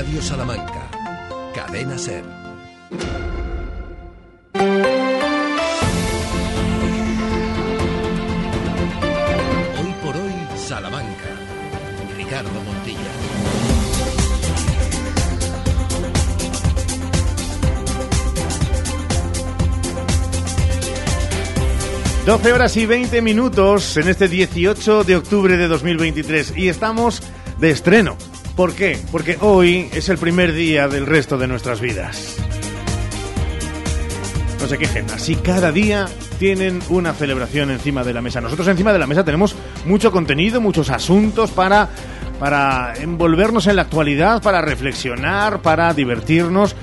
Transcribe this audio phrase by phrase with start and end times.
[0.00, 0.90] Radio Salamanca.
[1.54, 2.24] Cadena Ser.
[9.78, 11.28] Hoy por hoy, Salamanca.
[12.16, 12.98] Ricardo Montilla.
[22.24, 27.22] 12 horas y 20 minutos en este 18 de octubre de 2023 y estamos
[27.58, 28.16] de estreno.
[28.60, 28.98] ¿Por qué?
[29.10, 32.36] Porque hoy es el primer día del resto de nuestras vidas.
[34.60, 36.06] No se quejen, así cada día
[36.38, 38.42] tienen una celebración encima de la mesa.
[38.42, 39.56] Nosotros encima de la mesa tenemos
[39.86, 41.88] mucho contenido, muchos asuntos para,
[42.38, 46.76] para envolvernos en la actualidad, para reflexionar, para divertirnos,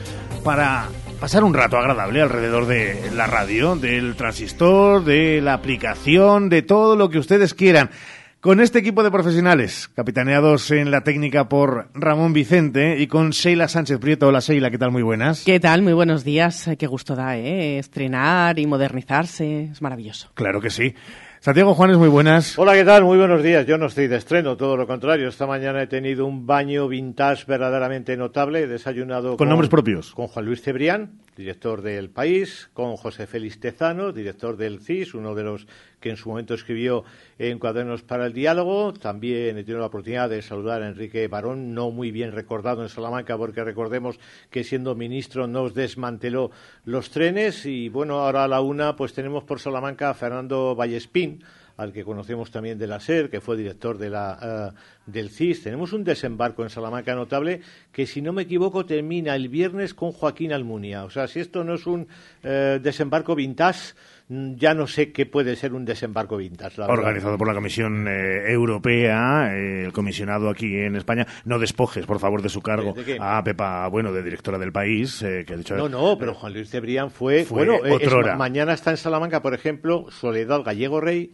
[0.44, 0.88] para
[1.20, 6.96] pasar un rato agradable alrededor de la radio, del transistor, de la aplicación, de todo
[6.96, 7.92] lo que ustedes quieran.
[8.40, 13.68] Con este equipo de profesionales, capitaneados en la técnica por Ramón Vicente y con Sheila
[13.68, 14.28] Sánchez Prieto.
[14.28, 14.92] Hola Sheila, ¿qué tal?
[14.92, 15.44] Muy buenas.
[15.44, 15.82] ¿Qué tal?
[15.82, 16.70] Muy buenos días.
[16.78, 17.80] Qué gusto da, ¿eh?
[17.80, 19.70] Estrenar y modernizarse.
[19.72, 20.30] Es maravilloso.
[20.36, 20.94] Claro que sí.
[21.40, 22.58] Santiago Juanes, muy buenas.
[22.60, 23.06] Hola, ¿qué tal?
[23.06, 23.66] Muy buenos días.
[23.66, 25.30] Yo no estoy de estreno, todo lo contrario.
[25.30, 28.62] Esta mañana he tenido un baño vintage verdaderamente notable.
[28.62, 30.14] He desayunado con, nombres propios.
[30.14, 35.36] Con Juan Luis Cebrián, director del País, con José Félix Tezano, director del CIS, uno
[35.36, 35.68] de los
[36.10, 37.04] en su momento escribió
[37.38, 38.94] en Cuadernos para el Diálogo.
[38.94, 42.90] También he tenido la oportunidad de saludar a Enrique Barón, no muy bien recordado en
[42.90, 46.52] Salamanca, porque recordemos que siendo ministro nos desmanteló
[46.86, 47.66] los trenes.
[47.66, 51.44] Y bueno, ahora a la una, pues tenemos por Salamanca a Fernando Vallespín
[51.78, 55.64] al que conocemos también de la SER, que fue director de la, uh, del CIS.
[55.64, 57.62] Tenemos un desembarco en Salamanca notable
[57.92, 61.06] que, si no me equivoco, termina el viernes con Joaquín Almunia.
[61.06, 63.94] O sea, si esto no es un uh, desembarco vintage,
[64.30, 66.82] ya no sé qué puede ser un desembarco vintage.
[66.82, 71.26] La Organizado por la Comisión eh, Europea, eh, el comisionado aquí en España.
[71.46, 75.22] No despojes, por favor, de su cargo ¿De a Pepa, bueno, de directora del país.
[75.22, 77.46] Eh, que ha dicho, no, no, pero Juan Luis Cebrián fue.
[77.46, 81.32] Fue bueno, es- mañana está en Salamanca, por ejemplo, Soledad Gallego Rey,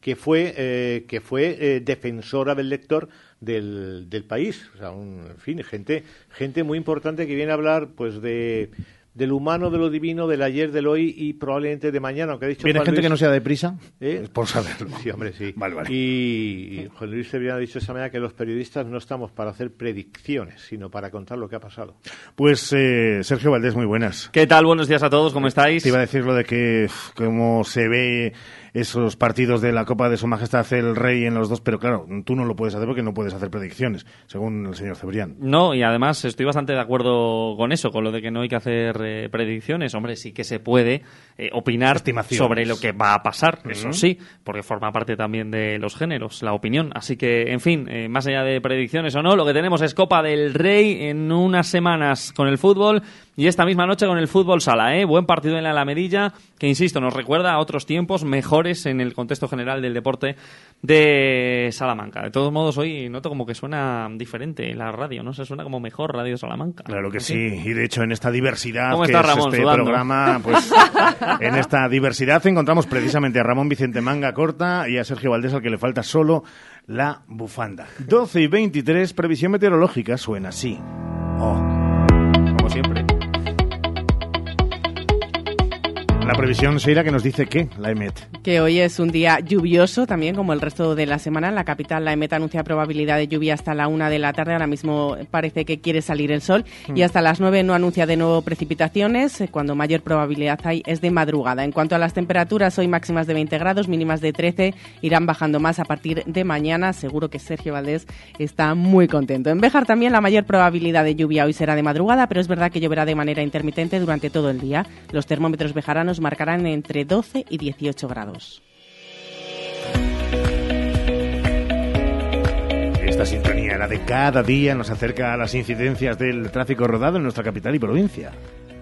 [0.00, 3.08] que fue, eh, que fue defensora del lector
[3.40, 4.70] del, del país.
[4.74, 8.70] O sea, un- en fin, gente, gente muy importante que viene a hablar, pues, de
[9.14, 12.48] del humano, de lo divino, del ayer, del hoy y probablemente de mañana, aunque ha
[12.48, 13.76] dicho ¿Viene Juan gente Luis- que no sea deprisa?
[14.00, 14.20] ¿Eh?
[14.24, 14.88] Es Por saberlo.
[15.02, 15.52] Sí, hombre, sí.
[15.54, 15.92] Vale, vale.
[15.92, 19.50] Y, y Juan Luis Cebrián ha dicho esa manera que los periodistas no estamos para
[19.50, 21.96] hacer predicciones, sino para contar lo que ha pasado.
[22.34, 24.30] Pues eh, Sergio Valdés, muy buenas.
[24.32, 24.64] ¿Qué tal?
[24.64, 25.82] Buenos días a todos, ¿cómo estáis?
[25.82, 28.32] Te iba a decir lo de que cómo se ve
[28.74, 32.06] esos partidos de la Copa de Su Majestad el Rey en los dos, pero claro,
[32.24, 35.36] tú no lo puedes hacer porque no puedes hacer predicciones, según el señor Cebrián.
[35.40, 38.48] No, y además estoy bastante de acuerdo con eso, con lo de que no hay
[38.48, 39.94] que hacer eh, predicciones.
[39.94, 41.02] Hombre, sí que se puede
[41.36, 45.78] eh, opinar sobre lo que va a pasar, eso sí, porque forma parte también de
[45.78, 46.90] los géneros, la opinión.
[46.94, 49.94] Así que, en fin, eh, más allá de predicciones o no, lo que tenemos es
[49.94, 53.02] Copa del Rey en unas semanas con el fútbol
[53.34, 55.04] y esta misma noche con el fútbol sala, ¿eh?
[55.06, 59.14] Buen partido en la Alamedilla, que insisto, nos recuerda a otros tiempos mejores en el
[59.14, 60.36] contexto general del deporte
[60.82, 62.22] de Salamanca.
[62.22, 65.32] De todos modos, hoy noto como que suena diferente la radio, ¿no?
[65.32, 66.84] Se suena como mejor Radio Salamanca.
[66.84, 69.84] Claro que sí, y de hecho en esta diversidad ¿Cómo que es Ramón, este sudando?
[69.84, 70.72] programa, pues
[71.40, 75.62] en esta diversidad encontramos precisamente a Ramón Vicente Manga Corta y a Sergio Valdés al
[75.62, 76.44] que le falta solo
[76.86, 77.86] la bufanda.
[78.00, 80.78] 12 y 23, previsión meteorológica suena así.
[81.38, 82.06] Oh.
[82.58, 83.11] Como siempre.
[86.26, 88.42] La previsión, Seira, que nos dice que la EMET.
[88.42, 91.48] Que hoy es un día lluvioso también, como el resto de la semana.
[91.48, 94.52] En la capital, la EMET anuncia probabilidad de lluvia hasta la una de la tarde.
[94.52, 96.64] Ahora mismo parece que quiere salir el sol.
[96.94, 99.40] Y hasta las nueve no anuncia de nuevo precipitaciones.
[99.40, 101.64] Eh, Cuando mayor probabilidad hay es de madrugada.
[101.64, 104.74] En cuanto a las temperaturas, hoy máximas de 20 grados, mínimas de 13.
[105.00, 106.92] Irán bajando más a partir de mañana.
[106.92, 108.06] Seguro que Sergio Valdés
[108.38, 109.50] está muy contento.
[109.50, 112.70] En Béjar también la mayor probabilidad de lluvia hoy será de madrugada, pero es verdad
[112.70, 114.86] que lloverá de manera intermitente durante todo el día.
[115.10, 115.74] Los termómetros
[116.20, 118.62] marcarán entre 12 y 18 grados.
[123.04, 127.24] Esta sintonía, la de cada día, nos acerca a las incidencias del tráfico rodado en
[127.24, 128.32] nuestra capital y provincia.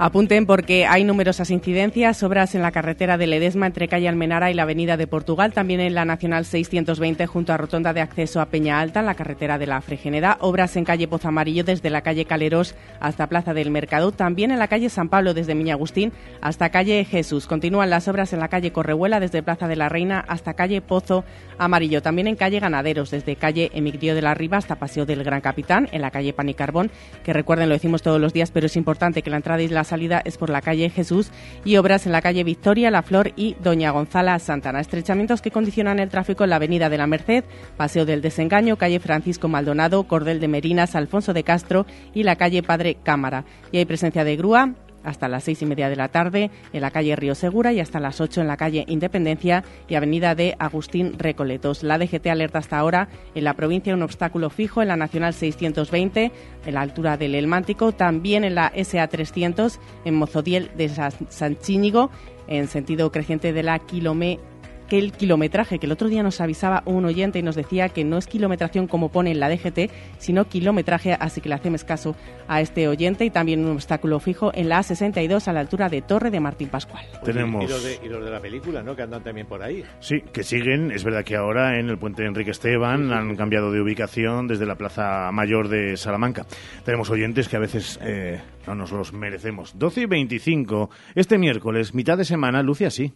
[0.03, 4.55] Apunten porque hay numerosas incidencias, obras en la carretera de Ledesma entre calle Almenara y
[4.55, 8.47] la avenida de Portugal, también en la Nacional 620 junto a Rotonda de Acceso a
[8.47, 12.01] Peña Alta, en la carretera de la Fregeneda, obras en calle Pozo Amarillo desde la
[12.01, 16.15] calle Caleros hasta Plaza del Mercado, también en la calle San Pablo desde Miña Agustín
[16.41, 17.47] hasta calle Jesús.
[17.47, 21.25] Continúan las obras en la calle Correhuela desde Plaza de la Reina hasta calle Pozo
[21.59, 25.43] Amarillo, también en calle Ganaderos desde calle Emigdio de la Riva hasta Paseo del Gran
[25.43, 26.91] Capitán, en la calle Pan y Carbón,
[27.23, 29.90] que recuerden, lo decimos todos los días, pero es importante que la entrada y la
[29.91, 31.31] salida es por la calle Jesús
[31.65, 34.81] y obras en la calle Victoria, La Flor y Doña Gonzala Santana.
[34.81, 37.45] Estrechamientos que condicionan el tráfico en la avenida de la Merced,
[37.77, 42.63] Paseo del Desengaño, calle Francisco Maldonado, Cordel de Merinas, Alfonso de Castro y la calle
[42.63, 43.45] Padre Cámara.
[43.73, 44.75] Y hay presencia de grúa
[45.05, 48.01] hasta las seis y media de la tarde en la calle Río Segura y hasta
[48.01, 51.83] las ocho en la calle Independencia y avenida de Agustín Recoletos.
[51.83, 56.33] La DGT alerta hasta ahora en la provincia un obstáculo fijo en la Nacional 620
[56.67, 62.11] en la altura del Elmántico, también en la SA 300 en Mozodiel de Sanchíñigo
[62.49, 64.50] en sentido creciente de la kilómetro
[64.91, 68.05] que el kilometraje, que el otro día nos avisaba un oyente y nos decía que
[68.05, 72.17] no es kilometración como pone en la DGT, sino kilometraje, así que le hacemos caso
[72.49, 76.03] a este oyente y también un obstáculo fijo en la A62 a la altura de
[76.03, 77.07] Torre de Martín Pascual.
[77.25, 77.65] Tenemos...
[77.65, 78.97] Y los, de, y los de la película, ¿no?
[78.97, 79.85] Que andan también por ahí.
[80.01, 80.91] Sí, que siguen.
[80.91, 84.75] Es verdad que ahora en el puente Enrique Esteban han cambiado de ubicación desde la
[84.75, 86.47] Plaza Mayor de Salamanca.
[86.85, 89.79] Tenemos oyentes que a veces eh, no nos los merecemos.
[89.79, 93.13] 12 y 25, este miércoles, mitad de semana, luce así.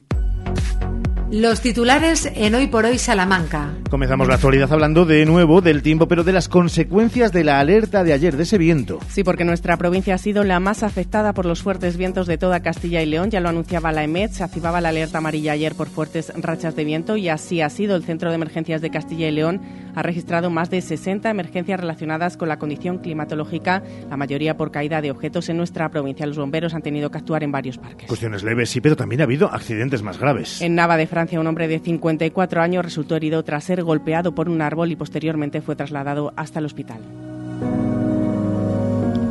[1.37, 3.73] Los titulares en Hoy por Hoy Salamanca.
[3.91, 8.05] Comenzamos la actualidad hablando de nuevo del tiempo, pero de las consecuencias de la alerta
[8.05, 9.01] de ayer, de ese viento.
[9.09, 12.61] Sí, porque nuestra provincia ha sido la más afectada por los fuertes vientos de toda
[12.61, 13.33] Castilla y León.
[13.33, 16.85] Ya lo anunciaba la EMET, se activaba la alerta amarilla ayer por fuertes rachas de
[16.85, 17.97] viento y así ha sido.
[17.97, 19.61] El Centro de Emergencias de Castilla y León
[19.97, 25.01] ha registrado más de 60 emergencias relacionadas con la condición climatológica, la mayoría por caída
[25.01, 26.27] de objetos en nuestra provincia.
[26.27, 28.07] Los bomberos han tenido que actuar en varios parques.
[28.07, 30.61] Cuestiones leves, sí, pero también ha habido accidentes más graves.
[30.61, 34.49] En Nava de Francia, un hombre de 54 años resultó herido tras ser golpeado por
[34.49, 37.24] un árbol y posteriormente fue trasladado hasta el hospital.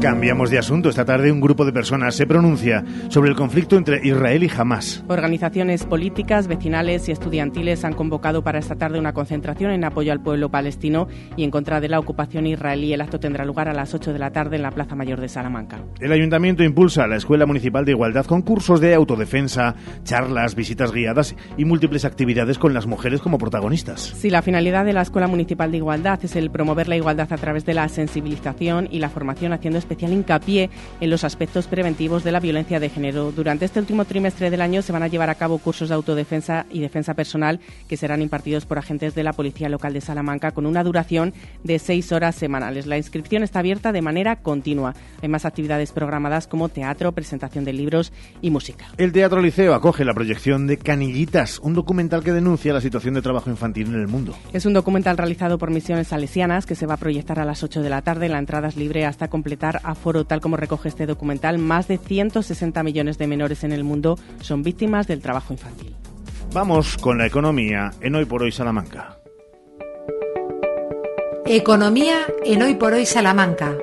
[0.04, 0.90] Cambiamos de asunto.
[0.90, 5.02] Esta tarde un grupo de personas se pronuncia sobre el conflicto entre Israel y Hamas.
[5.08, 10.20] Organizaciones políticas, vecinales y estudiantiles han convocado para esta tarde una concentración en apoyo al
[10.20, 11.08] pueblo palestino
[11.38, 12.92] y en contra de la ocupación israelí.
[12.92, 15.30] El acto tendrá lugar a las 8 de la tarde en la Plaza Mayor de
[15.30, 15.82] Salamanca.
[16.02, 20.92] El ayuntamiento impulsa a la Escuela Municipal de Igualdad con cursos de autodefensa, charlas, visitas
[20.92, 24.02] guiadas y múltiples actividades con las mujeres como protagonistas.
[24.18, 27.38] Sí, la finalidad de la Escuela Municipal de Igualdad es el promover la igualdad a
[27.38, 30.70] través de la sensibilización y la formación haciendo especial hincapié
[31.00, 33.32] en los aspectos preventivos de la violencia de género.
[33.32, 36.66] Durante este último trimestre del año se van a llevar a cabo cursos de autodefensa
[36.70, 40.66] y defensa personal que serán impartidos por agentes de la Policía Local de Salamanca con
[40.66, 42.86] una duración de seis horas semanales.
[42.86, 44.94] La inscripción está abierta de manera continua.
[45.22, 48.12] Hay más actividades programadas como teatro, presentación de libros
[48.42, 48.86] y música.
[48.98, 53.22] El Teatro Liceo acoge la proyección de Canillitas, un documental que denuncia la situación de
[53.22, 54.36] trabajo infantil en el mundo.
[54.52, 57.82] Es un documental realizado por Misiones Salesianas que se va a proyectar a las 8
[57.82, 58.30] de la tarde.
[58.30, 61.58] La entrada es libre hasta completar aforo, tal como recoge este documental.
[61.58, 65.96] Más de 160 millones de menores en el mundo son víctimas del trabajo infantil.
[66.54, 69.18] Vamos con la economía en Hoy por Hoy Salamanca.
[71.46, 73.76] Economía en Hoy por Hoy Salamanca.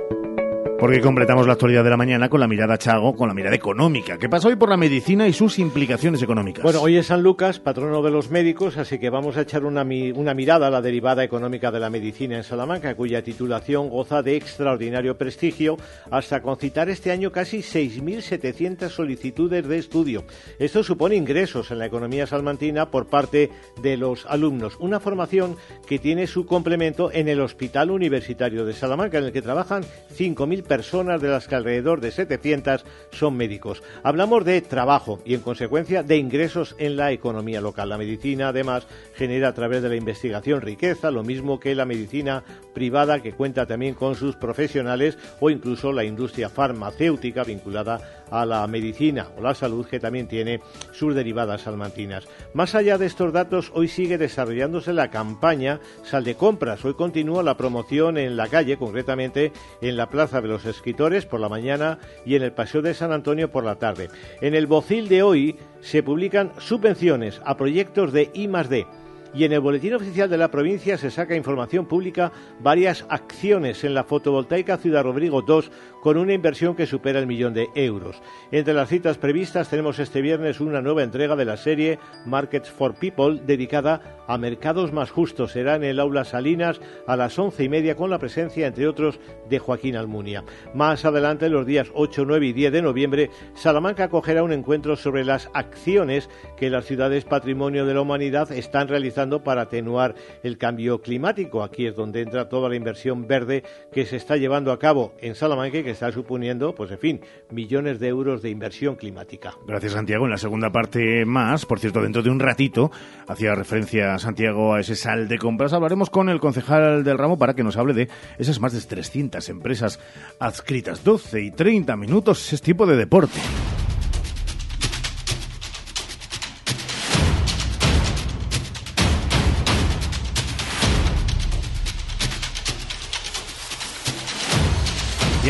[0.81, 4.17] Porque completamos la actualidad de la mañana con la mirada Chago, con la mirada económica.
[4.17, 6.62] ¿Qué pasa hoy por la medicina y sus implicaciones económicas?
[6.62, 9.82] Bueno, hoy es San Lucas, patrono de los médicos, así que vamos a echar una,
[9.82, 14.37] una mirada a la derivada económica de la medicina en Salamanca, cuya titulación goza de
[14.37, 15.77] extraordinario prestigio,
[16.11, 20.25] hasta concitar este año casi 6.700 solicitudes de estudio.
[20.59, 23.50] Esto supone ingresos en la economía salmantina por parte
[23.82, 24.79] de los alumnos.
[24.81, 25.56] Una formación
[25.87, 29.82] que tiene su complemento en el Hospital Universitario de Salamanca, en el que trabajan
[30.17, 33.82] 5.000 personas, de las que alrededor de 700 son médicos.
[34.05, 37.88] Hablamos de trabajo y, en consecuencia, de ingresos en la economía local.
[37.88, 38.87] La medicina, además,
[39.17, 43.67] genera a través de la investigación riqueza, lo mismo que la medicina privada, que cuenta
[43.67, 49.55] también con sus profesionales, o incluso la industria farmacéutica vinculada a la medicina o la
[49.55, 50.60] salud, que también tiene
[50.93, 52.27] sus derivadas salmantinas.
[52.55, 56.84] Más allá de estos datos, hoy sigue desarrollándose la campaña Sal de Compras.
[56.84, 61.41] Hoy continúa la promoción en la calle, concretamente en la Plaza de los Escritores por
[61.41, 64.08] la mañana y en el Paseo de San Antonio por la tarde.
[64.41, 68.87] En el Bocil de hoy se publican subvenciones a proyectos de I D
[69.32, 73.94] y en el Boletín Oficial de la provincia se saca información pública varias acciones en
[73.94, 78.20] la fotovoltaica Ciudad Rodrigo II con una inversión que supera el millón de euros.
[78.50, 82.94] Entre las citas previstas tenemos este viernes una nueva entrega de la serie Markets for
[82.94, 85.52] People dedicada a mercados más justos.
[85.52, 89.20] Será en el aula Salinas a las once y media con la presencia, entre otros,
[89.48, 90.44] de Joaquín Almunia.
[90.74, 95.24] Más adelante, los días 8, 9 y 10 de noviembre, Salamanca acogerá un encuentro sobre
[95.24, 101.00] las acciones que las ciudades patrimonio de la humanidad están realizando para atenuar el cambio
[101.00, 101.62] climático.
[101.62, 105.34] Aquí es donde entra toda la inversión verde que se está llevando a cabo en
[105.34, 107.20] Salamanca y que está suponiendo, pues en fin,
[107.51, 109.55] millones de euros de inversión climática.
[109.67, 110.25] Gracias, Santiago.
[110.25, 112.91] En la segunda parte más, por cierto, dentro de un ratito,
[113.27, 117.55] hacía referencia Santiago a ese sal de compras, hablaremos con el concejal del ramo para
[117.55, 120.01] que nos hable de esas más de 300 empresas
[120.39, 121.05] adscritas.
[121.05, 123.41] 12 y 30 minutos es tipo de deporte.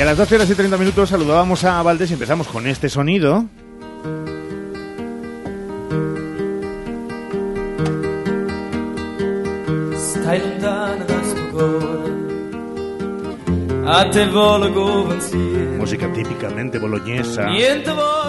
[0.01, 2.89] Y a las 12 horas y 30 minutos saludábamos a Valdés y empezamos con este
[2.89, 3.45] sonido.
[15.91, 17.51] Música típicamente boloñesa,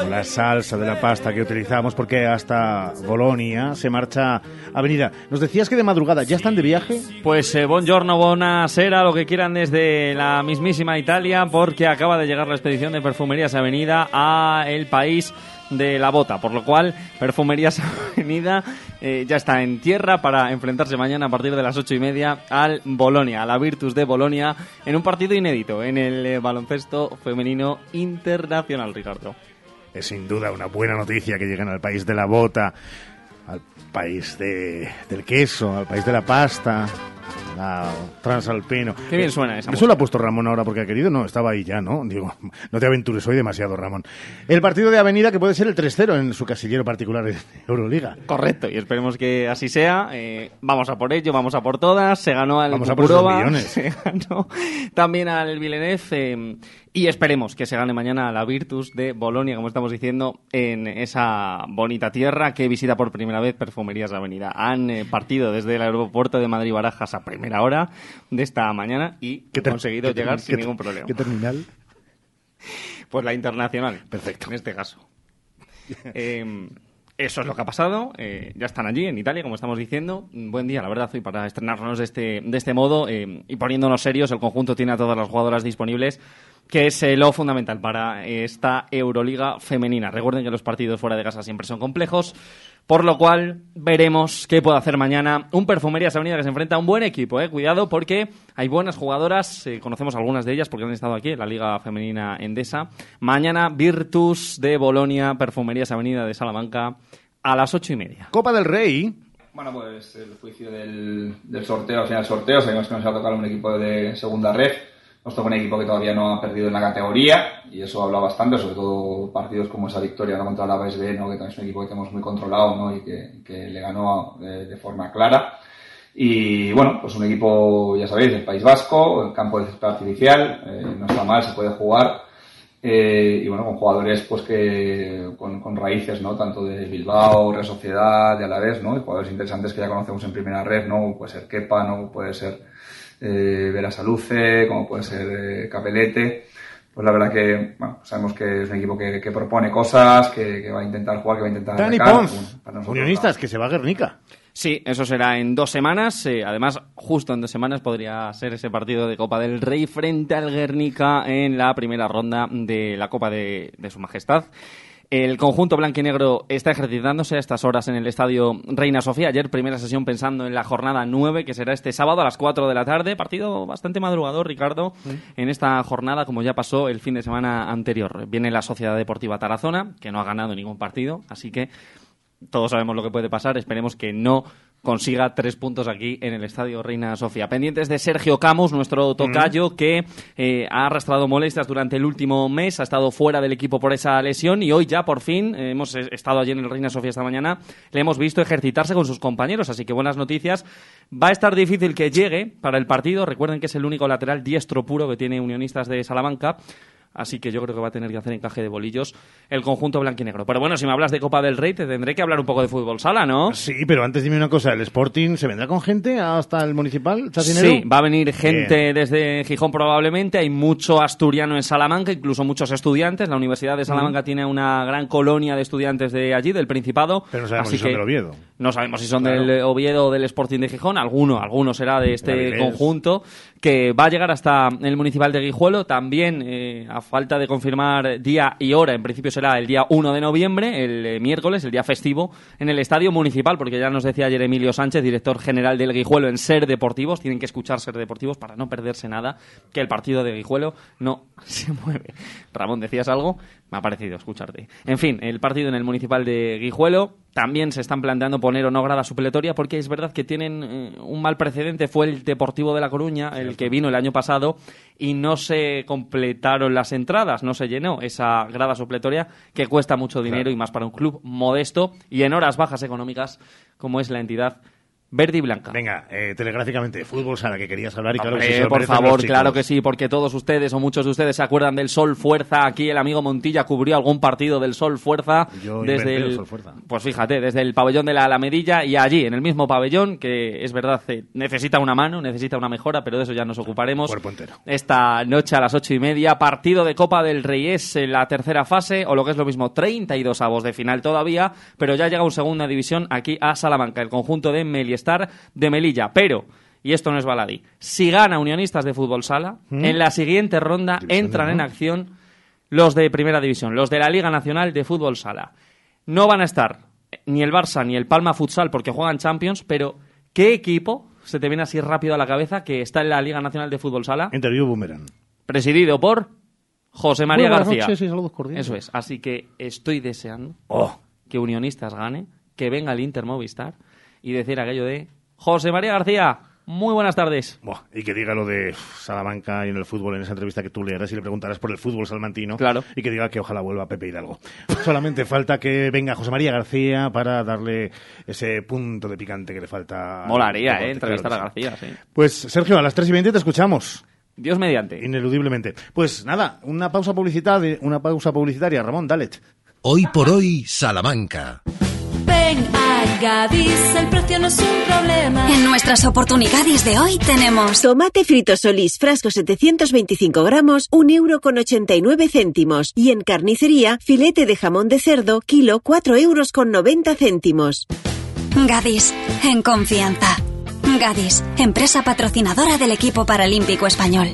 [0.10, 4.42] la salsa de la pasta que utilizamos porque hasta Bolonia se marcha
[4.74, 5.12] Avenida.
[5.30, 7.00] Nos decías que de madrugada ya están de viaje.
[7.22, 12.48] Pues eh, buongiorno, buonasera, lo que quieran desde la mismísima Italia porque acaba de llegar
[12.48, 15.32] la expedición de Perfumerías Avenida a el país
[15.72, 17.82] de la bota, por lo cual Perfumerías
[18.14, 18.64] Avenida
[19.02, 22.44] eh, ya está en tierra para enfrentarse mañana a partir de las ocho y media
[22.50, 27.18] al Bolonia, a la Virtus de Bolonia, en un partido inédito en el eh, baloncesto
[27.24, 29.36] femenino internacional, Ricardo.
[29.94, 32.74] Es sin duda una buena noticia que lleguen al país de la bota,
[33.48, 33.62] al
[33.92, 36.88] país de, del queso, al país de la pasta,
[37.58, 38.96] Ah, transalpino.
[39.10, 41.10] Qué bien suena esa Eso lo ha puesto Ramón ahora porque ha querido.
[41.10, 42.02] No, estaba ahí ya, ¿no?
[42.06, 42.34] Digo,
[42.72, 44.04] no te aventures hoy demasiado, Ramón.
[44.48, 47.36] El partido de Avenida que puede ser el 3-0 en su casillero particular en
[47.68, 48.18] Euroliga.
[48.26, 50.10] Correcto, y esperemos que así sea.
[50.14, 52.20] Eh, vamos a por ello, vamos a por todas.
[52.20, 53.64] Se ganó al Vamos a por esos millones.
[53.66, 54.48] se ganó
[54.94, 56.00] también al Villeneuve.
[56.12, 56.56] eh,
[56.94, 61.66] y esperemos que se gane mañana la Virtus de Bolonia, como estamos diciendo, en esa
[61.70, 64.52] bonita tierra que visita por primera vez Perfumerías Avenida.
[64.54, 67.92] Han eh, partido desde el aeropuerto de Madrid-Barajas a primera hora
[68.30, 71.08] de esta mañana y ¿Qué han conseguido llegar sin ningún problema.
[71.08, 71.66] ¿Qué terminal?
[73.10, 74.04] Pues la internacional.
[74.08, 74.48] Perfecto.
[74.48, 75.06] En este caso.
[76.14, 76.70] Eh,
[77.22, 78.14] eso es lo que ha pasado.
[78.18, 80.28] eh, ya están allí, en Italia, como estamos diciendo.
[80.34, 84.02] Buen día, la verdad, hoy para estrenarnos de este, de este modo eh, y poniéndonos
[84.02, 84.32] serios.
[84.32, 86.20] El conjunto tiene a todas las jugadoras disponibles,
[86.72, 90.10] que es eh, lo fundamental para esta Euroliga femenina.
[90.10, 92.34] Recuerden que los partidos fuera de casa siempre son complejos.
[92.88, 96.80] Por lo cual, veremos qué puede hacer mañana un Perfumerías Avenida que se enfrenta a
[96.80, 97.42] un buen equipo.
[97.42, 97.50] Eh.
[97.50, 99.68] Cuidado, porque hay buenas jugadoras.
[99.68, 102.90] eh, conocemos algunas de ellas porque han estado aquí en la Liga Femenina Endesa.
[103.20, 106.96] Mañana, Virtus de Bolonia, Perfumerías Avenida de Salamanca,
[107.44, 108.30] a las ocho y media.
[108.32, 109.14] Copa del Rey.
[109.54, 113.10] Bueno, pues el juicio del, del sorteo, al final del sorteo, sabemos que nos va
[113.10, 114.72] a tocar un equipo de segunda red.
[115.24, 118.18] Nos toca un equipo que todavía no ha perdido en la categoría y eso habla
[118.18, 120.46] bastante, sobre todo partidos como esa victoria ¿no?
[120.46, 121.30] contra la BSB, ¿no?
[121.30, 122.96] que también es un equipo que tenemos muy controlado ¿no?
[122.96, 125.60] y que, que le ganó de, forma clara.
[126.16, 130.64] Y bueno, pues un equipo, ya sabéis, del País Vasco, el campo de césped artificial,
[130.66, 132.24] eh, no está mal, se puede jugar.
[132.84, 136.36] Eh, y bueno, con jugadores pues que con, con raíces, ¿no?
[136.36, 138.98] Tanto de Bilbao, Real Sociedad, de Alavés, ¿no?
[138.98, 141.16] Y jugadores interesantes que ya conocemos en primera red, ¿no?
[141.16, 142.12] Puede ser Kepa, ¿no?
[142.12, 142.71] Puede ser
[143.22, 145.28] eh, Vera Saluce, como puede ser
[145.66, 146.48] eh, Capelete.
[146.94, 150.62] Pues la verdad que, bueno, sabemos que es un equipo que, que propone cosas, que,
[150.62, 152.16] que va a intentar jugar, que va a intentar Dani atacar.
[152.16, 152.32] Pons.
[152.34, 153.40] Bueno, para nosotros, Unionistas, no.
[153.40, 154.20] que se va a Guernica.
[154.52, 156.26] Sí, eso será en dos semanas.
[156.26, 160.36] eh, además, justo en dos semanas podría ser ese partido de Copa del Rey frente
[160.36, 164.44] al Guernica en la primera ronda de la Copa de, de Su Majestad.
[165.12, 169.28] El conjunto blanquinegro está ejercitándose a estas horas en el estadio Reina Sofía.
[169.28, 172.70] Ayer, primera sesión pensando en la jornada 9, que será este sábado a las 4
[172.70, 173.18] de la tarde.
[173.18, 174.94] Partido bastante madrugador, Ricardo,
[175.36, 178.26] en esta jornada, como ya pasó el fin de semana anterior.
[178.30, 181.68] Viene la Sociedad Deportiva Tarazona, que no ha ganado ningún partido, así que
[182.50, 183.58] todos sabemos lo que puede pasar.
[183.58, 184.46] Esperemos que no
[184.82, 187.48] consiga tres puntos aquí en el Estadio Reina Sofía.
[187.48, 192.80] Pendientes de Sergio Camus, nuestro tocayo, que eh, ha arrastrado molestias durante el último mes,
[192.80, 195.96] ha estado fuera del equipo por esa lesión y hoy ya por fin eh, hemos
[195.96, 197.60] estado allí en el Reina Sofía esta mañana,
[197.92, 200.66] le hemos visto ejercitarse con sus compañeros, así que buenas noticias.
[201.12, 204.44] Va a estar difícil que llegue para el partido, recuerden que es el único lateral
[204.44, 206.58] diestro puro que tiene Unionistas de Salamanca.
[207.14, 209.14] Así que yo creo que va a tener que hacer encaje de bolillos
[209.50, 210.46] el conjunto blanquinegro.
[210.46, 212.62] Pero bueno, si me hablas de Copa del Rey, te tendré que hablar un poco
[212.62, 213.54] de fútbol sala, ¿no?
[213.54, 214.72] Sí, pero antes dime una cosa.
[214.72, 217.30] ¿El Sporting se vendrá con gente hasta el municipal?
[217.32, 217.68] Chacinero?
[217.68, 218.96] Sí, va a venir gente Bien.
[218.96, 220.38] desde Gijón probablemente.
[220.38, 223.28] Hay mucho asturiano en Salamanca, incluso muchos estudiantes.
[223.28, 227.26] La Universidad de Salamanca tiene una gran colonia de estudiantes de allí, del Principado.
[227.32, 228.32] Pero no sabemos así si son del Oviedo.
[228.60, 232.14] no sabemos si son del Oviedo o del Sporting de Gijón, alguno, alguno será de
[232.14, 233.24] este conjunto,
[233.62, 238.20] que va a llegar hasta el Municipal de Guijuelo, también eh, a falta de confirmar
[238.20, 241.70] día y hora, en principio será el día 1 de noviembre, el eh, miércoles, el
[241.70, 245.78] día festivo, en el Estadio Municipal, porque ya nos decía ayer Emilio Sánchez, director general
[245.78, 249.38] del Guijuelo, en Ser Deportivos, tienen que escuchar Ser Deportivos para no perderse nada,
[249.72, 252.16] que el partido de Guijuelo no se mueve.
[252.54, 253.38] Ramón, ¿decías algo?
[253.72, 254.68] Me ha parecido escucharte.
[254.86, 258.72] En fin, el partido en el Municipal de Guijuelo, también se están planteando poner o
[258.72, 261.88] no grada supletoria porque es verdad que tienen eh, un mal precedente.
[261.88, 264.58] Fue el Deportivo de La Coruña el que vino el año pasado
[264.98, 270.22] y no se completaron las entradas, no se llenó esa grada supletoria que cuesta mucho
[270.22, 273.40] dinero y más para un club modesto y en horas bajas económicas
[273.78, 274.62] como es la entidad
[275.14, 275.72] Verde y blanca.
[275.74, 279.52] Venga, eh, telegráficamente, fútbol sala que querías hablar y claro que sí, Por favor, claro
[279.52, 282.66] que sí, porque todos ustedes o muchos de ustedes se acuerdan del Sol Fuerza.
[282.66, 285.50] Aquí el amigo Montilla cubrió algún partido del Sol Fuerza
[285.86, 286.74] desde el, Sol Fuerza.
[286.88, 290.64] Pues fíjate, desde el pabellón de la Alamedilla y allí, en el mismo pabellón, que
[290.64, 294.10] es verdad, eh, necesita una mano, necesita una mejora, pero de eso ya nos ocuparemos.
[294.10, 294.54] Cuerpo entero.
[294.66, 298.26] Esta noche a las ocho y media, partido de Copa del Rey es en la
[298.30, 302.08] tercera fase, o lo que es lo mismo, 32 avos de final todavía, pero ya
[302.08, 304.64] llega un segunda división aquí a Salamanca, el conjunto de
[305.54, 306.46] De Meliestar pero,
[306.84, 309.86] y esto no es baladí, si gana Unionistas de Fútbol Sala, ¿Mm?
[309.86, 312.18] en la siguiente ronda entran en acción
[312.70, 315.54] los de Primera División, los de la Liga Nacional de Fútbol Sala.
[316.06, 316.80] No van a estar
[317.26, 319.96] ni el Barça ni el Palma Futsal porque juegan Champions, pero
[320.34, 323.42] ¿qué equipo se te viene así rápido a la cabeza que está en la Liga
[323.42, 324.30] Nacional de Fútbol Sala?
[324.32, 325.06] Interview Boomerang.
[325.46, 326.30] Presidido por
[326.92, 327.88] José María García.
[327.88, 328.02] Noches,
[328.56, 328.90] Eso es.
[328.94, 331.00] Así que estoy deseando oh.
[331.30, 333.76] que Unionistas gane, que venga el Inter Movistar
[334.22, 337.60] y decir aquello de José María García, muy buenas tardes.
[337.94, 340.84] y que diga lo de Salamanca y en el fútbol en esa entrevista que tú
[340.84, 342.58] le harás y le preguntarás por el fútbol salmantino.
[342.58, 342.84] Claro.
[342.96, 344.40] Y que diga que ojalá vuelva Pepe Hidalgo.
[344.84, 347.92] Solamente falta que venga José María García para darle
[348.28, 350.26] ese punto de picante que le falta.
[350.28, 350.92] Molaría, ¿eh?
[350.92, 351.88] Entrevistar a García, sí.
[352.14, 354.06] Pues Sergio, a las 3 y 20 te escuchamos.
[354.36, 355.04] Dios mediante.
[355.04, 355.74] Ineludiblemente.
[355.94, 358.82] Pues nada, una pausa publicitaria, una pausa publicitaria.
[358.82, 359.30] Ramón, dale.
[359.82, 361.62] Hoy por hoy, Salamanca.
[362.26, 362.81] Ven a
[363.22, 365.54] Gadis, el precio no es un problema.
[365.54, 371.60] En nuestras oportunidades de hoy tenemos tomate frito solís, frasco 725 gramos, 1 euro con
[371.60, 372.94] 89 céntimos.
[372.96, 377.86] Y en carnicería, filete de jamón de cerdo, kilo, 4 euros con 90 céntimos.
[378.56, 379.14] Gadis,
[379.44, 380.38] en confianza.
[381.00, 384.30] Gadis, empresa patrocinadora del equipo paralímpico español.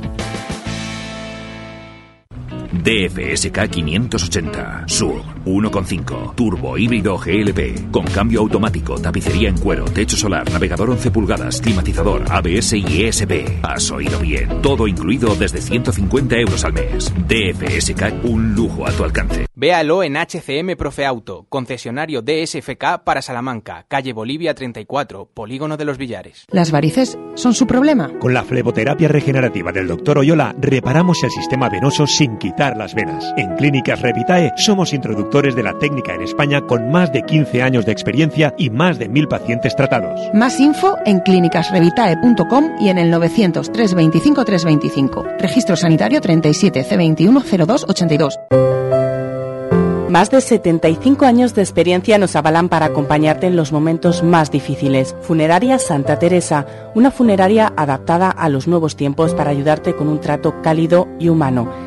[2.72, 10.52] DFSK 580, Sur, 1.5, turbo híbrido GLP, con cambio automático, tapicería en cuero, techo solar,
[10.52, 13.64] navegador 11 pulgadas, climatizador, ABS y ESP.
[13.64, 17.14] Has oído bien, todo incluido desde 150 euros al mes.
[17.28, 19.46] DFSK, un lujo a tu alcance.
[19.56, 25.98] Véalo en HCM Profe Auto, concesionario DSFK para Salamanca, calle Bolivia 34, Polígono de los
[25.98, 26.46] Villares.
[26.52, 28.12] ¿Las varices son su problema?
[28.20, 30.20] Con la fleboterapia regenerativa del Dr.
[30.20, 33.24] Oyola reparamos el sistema venoso sin quitar las venas.
[33.38, 37.86] En Clínicas Revitae somos introductores de la técnica en España con más de 15 años
[37.86, 40.20] de experiencia y más de mil pacientes tratados.
[40.34, 45.26] Más info en clínicasrevitae.com y en el 900 325 325.
[45.39, 48.39] Registro sanitario 37 C21 0282.
[50.10, 55.13] Más de 75 años de experiencia nos avalan para acompañarte en los momentos más difíciles.
[55.22, 56.65] Funeraria Santa Teresa,
[56.96, 61.87] una funeraria adaptada a los nuevos tiempos para ayudarte con un trato cálido y humano.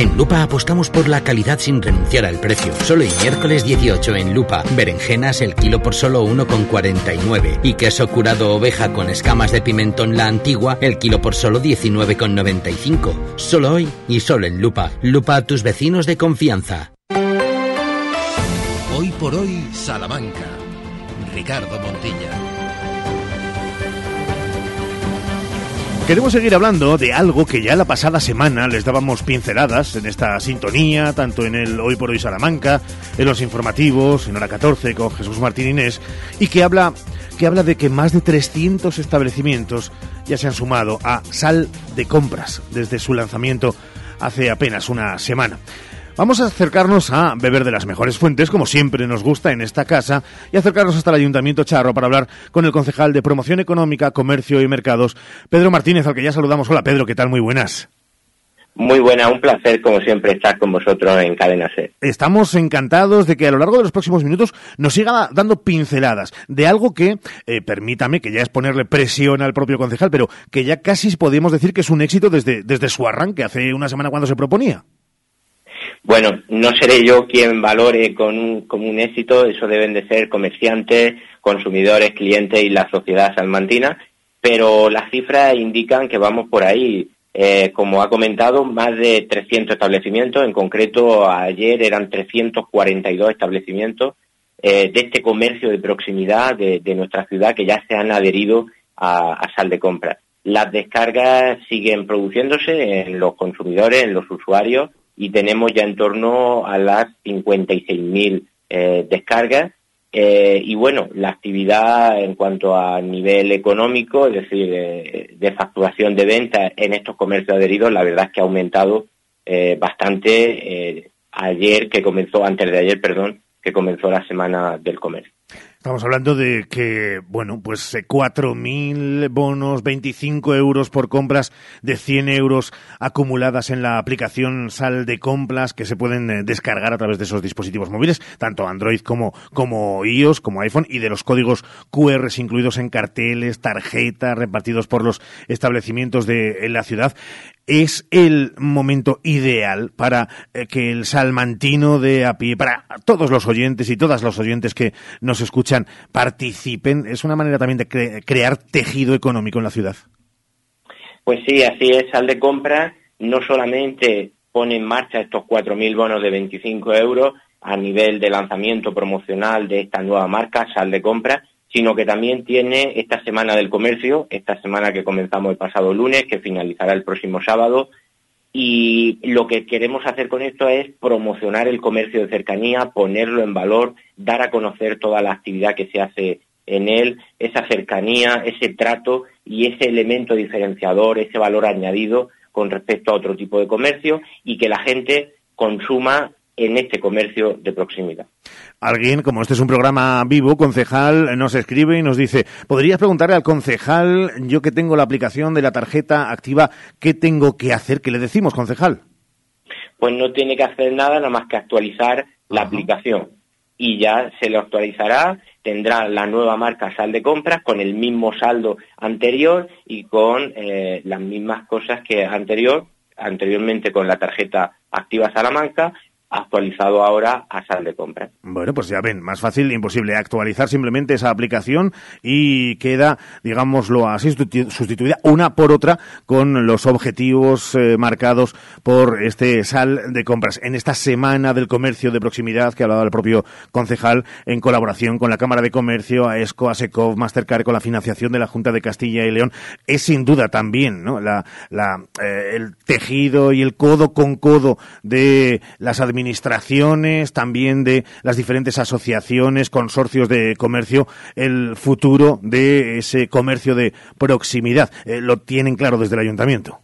[0.00, 2.72] En Lupa apostamos por la calidad sin renunciar al precio.
[2.84, 4.64] Solo el miércoles 18 en Lupa.
[4.74, 7.60] Berenjenas el kilo por solo 1,49.
[7.62, 13.36] Y queso curado oveja con escamas de pimentón la antigua el kilo por solo 19,95.
[13.36, 14.90] Solo hoy y solo en Lupa.
[15.02, 16.92] Lupa a tus vecinos de confianza.
[18.96, 20.46] Hoy por hoy, Salamanca.
[21.34, 22.59] Ricardo Montilla.
[26.06, 30.40] Queremos seguir hablando de algo que ya la pasada semana les dábamos pinceladas en esta
[30.40, 32.80] sintonía, tanto en el Hoy por Hoy Salamanca,
[33.16, 36.00] en los informativos, en hora 14 con Jesús Martín Inés,
[36.40, 36.92] y que habla,
[37.38, 39.92] que habla de que más de 300 establecimientos
[40.26, 43.76] ya se han sumado a Sal de Compras desde su lanzamiento
[44.18, 45.58] hace apenas una semana.
[46.16, 49.84] Vamos a acercarnos a beber de las mejores fuentes, como siempre nos gusta en esta
[49.84, 54.10] casa, y acercarnos hasta el Ayuntamiento Charro para hablar con el concejal de Promoción Económica,
[54.10, 55.16] Comercio y Mercados,
[55.48, 56.68] Pedro Martínez, al que ya saludamos.
[56.68, 57.28] Hola Pedro, ¿qué tal?
[57.28, 57.88] Muy buenas.
[58.74, 61.92] Muy buena, un placer como siempre estar con vosotros en Cadena C.
[62.00, 66.32] Estamos encantados de que a lo largo de los próximos minutos nos siga dando pinceladas
[66.48, 70.64] de algo que, eh, permítame, que ya es ponerle presión al propio concejal, pero que
[70.64, 74.10] ya casi podemos decir que es un éxito desde, desde su arranque, hace una semana
[74.10, 74.84] cuando se proponía.
[76.02, 82.12] Bueno, no seré yo quien valore con un, éxito, eso deben de ser comerciantes, consumidores,
[82.12, 83.98] clientes y la sociedad salmantina,
[84.40, 87.08] pero las cifras indican que vamos por ahí.
[87.32, 94.14] Eh, como ha comentado, más de 300 establecimientos, en concreto ayer eran 342 establecimientos
[94.60, 99.48] eh, de este comercio de proximidad de, nuestra ciudad que ya se han adherido a
[99.54, 100.18] Sal de Compra.
[100.44, 106.64] Las descargas siguen produciéndose en los consumidores, en los usuarios, y tenemos ya en torno
[106.64, 109.70] a las 56.000 eh, descargas.
[110.10, 116.16] Eh, y bueno, la actividad en cuanto a nivel económico, es decir, eh, de facturación
[116.16, 119.08] de ventas en estos comercios adheridos, la verdad es que ha aumentado
[119.78, 125.32] bastante ayer que comenzó, antes de ayer, perdón, que comenzó la semana del comercio.
[125.80, 132.28] Estamos hablando de que, bueno, pues 4.000 eh, bonos, 25 euros por compras de 100
[132.28, 137.16] euros acumuladas en la aplicación Sal de Compras que se pueden eh, descargar a través
[137.16, 141.64] de esos dispositivos móviles, tanto Android como, como iOS, como iPhone, y de los códigos
[141.88, 147.16] QR incluidos en carteles, tarjetas repartidos por los establecimientos de en la ciudad
[147.70, 153.46] es el momento ideal para eh, que el salmantino de a pie, para todos los
[153.46, 157.06] oyentes y todas los oyentes que nos escuchan, participen.
[157.06, 159.96] Es una manera también de crear tejido económico en la ciudad.
[161.22, 162.10] Pues sí, así es.
[162.10, 167.76] Sal de compra no solamente pone en marcha estos 4.000 bonos de 25 euros a
[167.76, 172.94] nivel de lanzamiento promocional de esta nueva marca, Sal de compra, sino que también tiene
[172.96, 177.40] esta semana del comercio, esta semana que comenzamos el pasado lunes, que finalizará el próximo
[177.40, 177.90] sábado,
[178.52, 183.54] y lo que queremos hacer con esto es promocionar el comercio de cercanía, ponerlo en
[183.54, 188.74] valor, dar a conocer toda la actividad que se hace en él, esa cercanía, ese
[188.74, 194.20] trato y ese elemento diferenciador, ese valor añadido con respecto a otro tipo de comercio
[194.42, 198.26] y que la gente consuma en este comercio de proximidad.
[198.80, 203.36] Alguien, como este es un programa vivo, concejal, nos escribe y nos dice, ¿podrías preguntarle
[203.36, 208.00] al concejal, yo que tengo la aplicación de la tarjeta activa, qué tengo que hacer?
[208.00, 209.02] ¿Qué le decimos, concejal?
[209.98, 213.30] Pues no tiene que hacer nada, nada más que actualizar la aplicación.
[213.76, 218.32] Y ya se le actualizará, tendrá la nueva marca Sal de Compras con el mismo
[218.34, 222.86] saldo anterior y con eh, las mismas cosas que anterior,
[223.16, 225.92] anteriormente con la tarjeta activa Salamanca
[226.30, 228.30] actualizado ahora a sal de compra.
[228.42, 234.30] Bueno, pues ya ven, más fácil imposible actualizar simplemente esa aplicación y queda, digámoslo así,
[234.30, 240.60] sustituida una por otra con los objetivos eh, marcados por este sal de compras.
[240.62, 245.18] En esta semana del comercio de proximidad que ha hablado el propio concejal en colaboración
[245.18, 248.80] con la Cámara de Comercio, AESCO, ASECOV, Mastercard, con la financiación de la Junta de
[248.80, 249.50] Castilla y León,
[249.86, 251.20] es sin duda también ¿no?
[251.20, 251.44] la,
[252.22, 258.36] eh, el tejido y el codo con codo de las administraciones administraciones, también de las
[258.36, 264.90] diferentes asociaciones, consorcios de comercio, el futuro de ese comercio de proximidad.
[265.06, 266.78] Eh, lo tienen claro desde el ayuntamiento.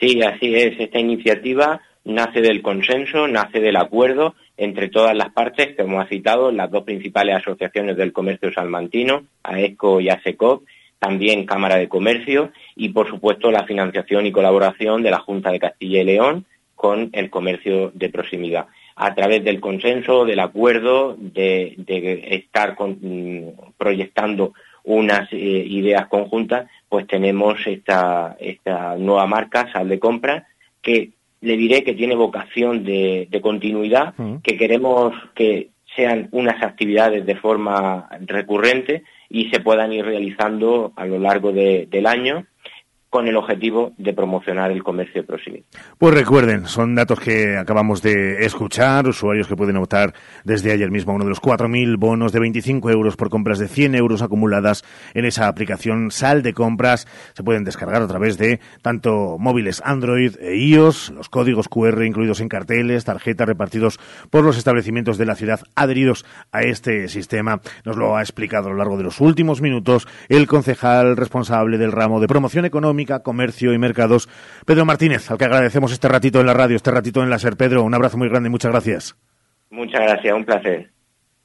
[0.00, 0.80] Sí, así es.
[0.80, 6.50] Esta iniciativa nace del consenso, nace del acuerdo entre todas las partes, como ha citado,
[6.50, 10.64] las dos principales asociaciones del comercio salmantino, AESCO y ASECOP,
[10.98, 15.58] también Cámara de Comercio y, por supuesto, la financiación y colaboración de la Junta de
[15.58, 16.46] Castilla y León,
[16.80, 18.68] con el comercio de proximidad.
[18.96, 21.76] A través del consenso, del acuerdo, de,
[22.30, 29.98] estar mm, proyectando unas eh, ideas conjuntas, pues tenemos esta, esta nueva marca, Sal de
[29.98, 30.46] Compra,
[30.80, 31.10] que
[31.42, 38.08] le diré que tiene vocación de, continuidad, que queremos que sean unas actividades de forma
[38.24, 42.46] recurrente y se puedan ir realizando a lo largo del año
[43.10, 45.58] con el objetivo de promocionar el comercio próximo.
[45.98, 51.10] Pues recuerden, son datos que acabamos de escuchar, usuarios que pueden optar desde ayer mismo
[51.10, 54.84] a uno de los 4.000 bonos de 25 euros por compras de 100 euros acumuladas
[55.12, 57.08] en esa aplicación Sal de Compras.
[57.34, 62.40] Se pueden descargar a través de tanto móviles Android e iOS, los códigos QR incluidos
[62.40, 63.98] en carteles, tarjetas repartidos
[64.30, 67.60] por los establecimientos de la ciudad adheridos a este sistema.
[67.84, 71.90] Nos lo ha explicado a lo largo de los últimos minutos el concejal responsable del
[71.90, 74.28] ramo de promoción económica Comercio y Mercados,
[74.66, 77.56] Pedro Martínez, al que agradecemos este ratito en la radio, este ratito en la SER.
[77.56, 79.16] Pedro, un abrazo muy grande y muchas gracias.
[79.70, 80.90] Muchas gracias, un placer.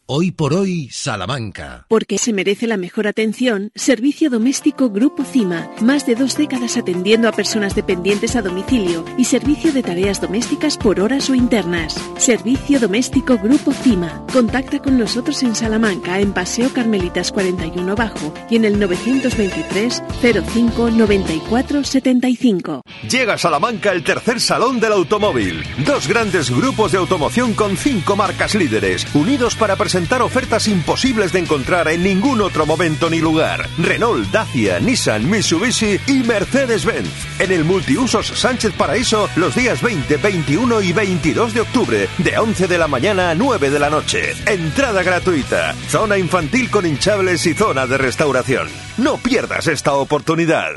[0.08, 1.88] Hoy por hoy, Salamanca.
[1.88, 5.68] Porque se merece la mejor atención, Servicio Doméstico Grupo CIMA.
[5.82, 10.78] Más de dos décadas atendiendo a personas dependientes a domicilio y servicio de tareas domésticas
[10.78, 12.00] por horas o internas.
[12.20, 14.28] Servicio Doméstico Grupo CIMA.
[14.32, 20.92] Contacta con nosotros en Salamanca, en Paseo Carmelitas 41 Bajo y en el 923 05
[20.92, 22.82] 94 75.
[23.10, 25.64] Llega a Salamanca el tercer Salón del Automóvil.
[25.84, 31.32] Dos grandes grupos de automoción con cinco marcas líderes, unidos para presentar presentar ofertas imposibles
[31.32, 33.66] de encontrar en ningún otro momento ni lugar.
[33.78, 37.40] Renault, Dacia, Nissan, Mitsubishi y Mercedes-Benz.
[37.40, 42.68] En el Multiusos Sánchez Paraíso los días 20, 21 y 22 de octubre, de 11
[42.68, 44.34] de la mañana a 9 de la noche.
[44.46, 45.74] Entrada gratuita.
[45.88, 48.68] Zona infantil con hinchables y zona de restauración.
[48.98, 50.74] No pierdas esta oportunidad.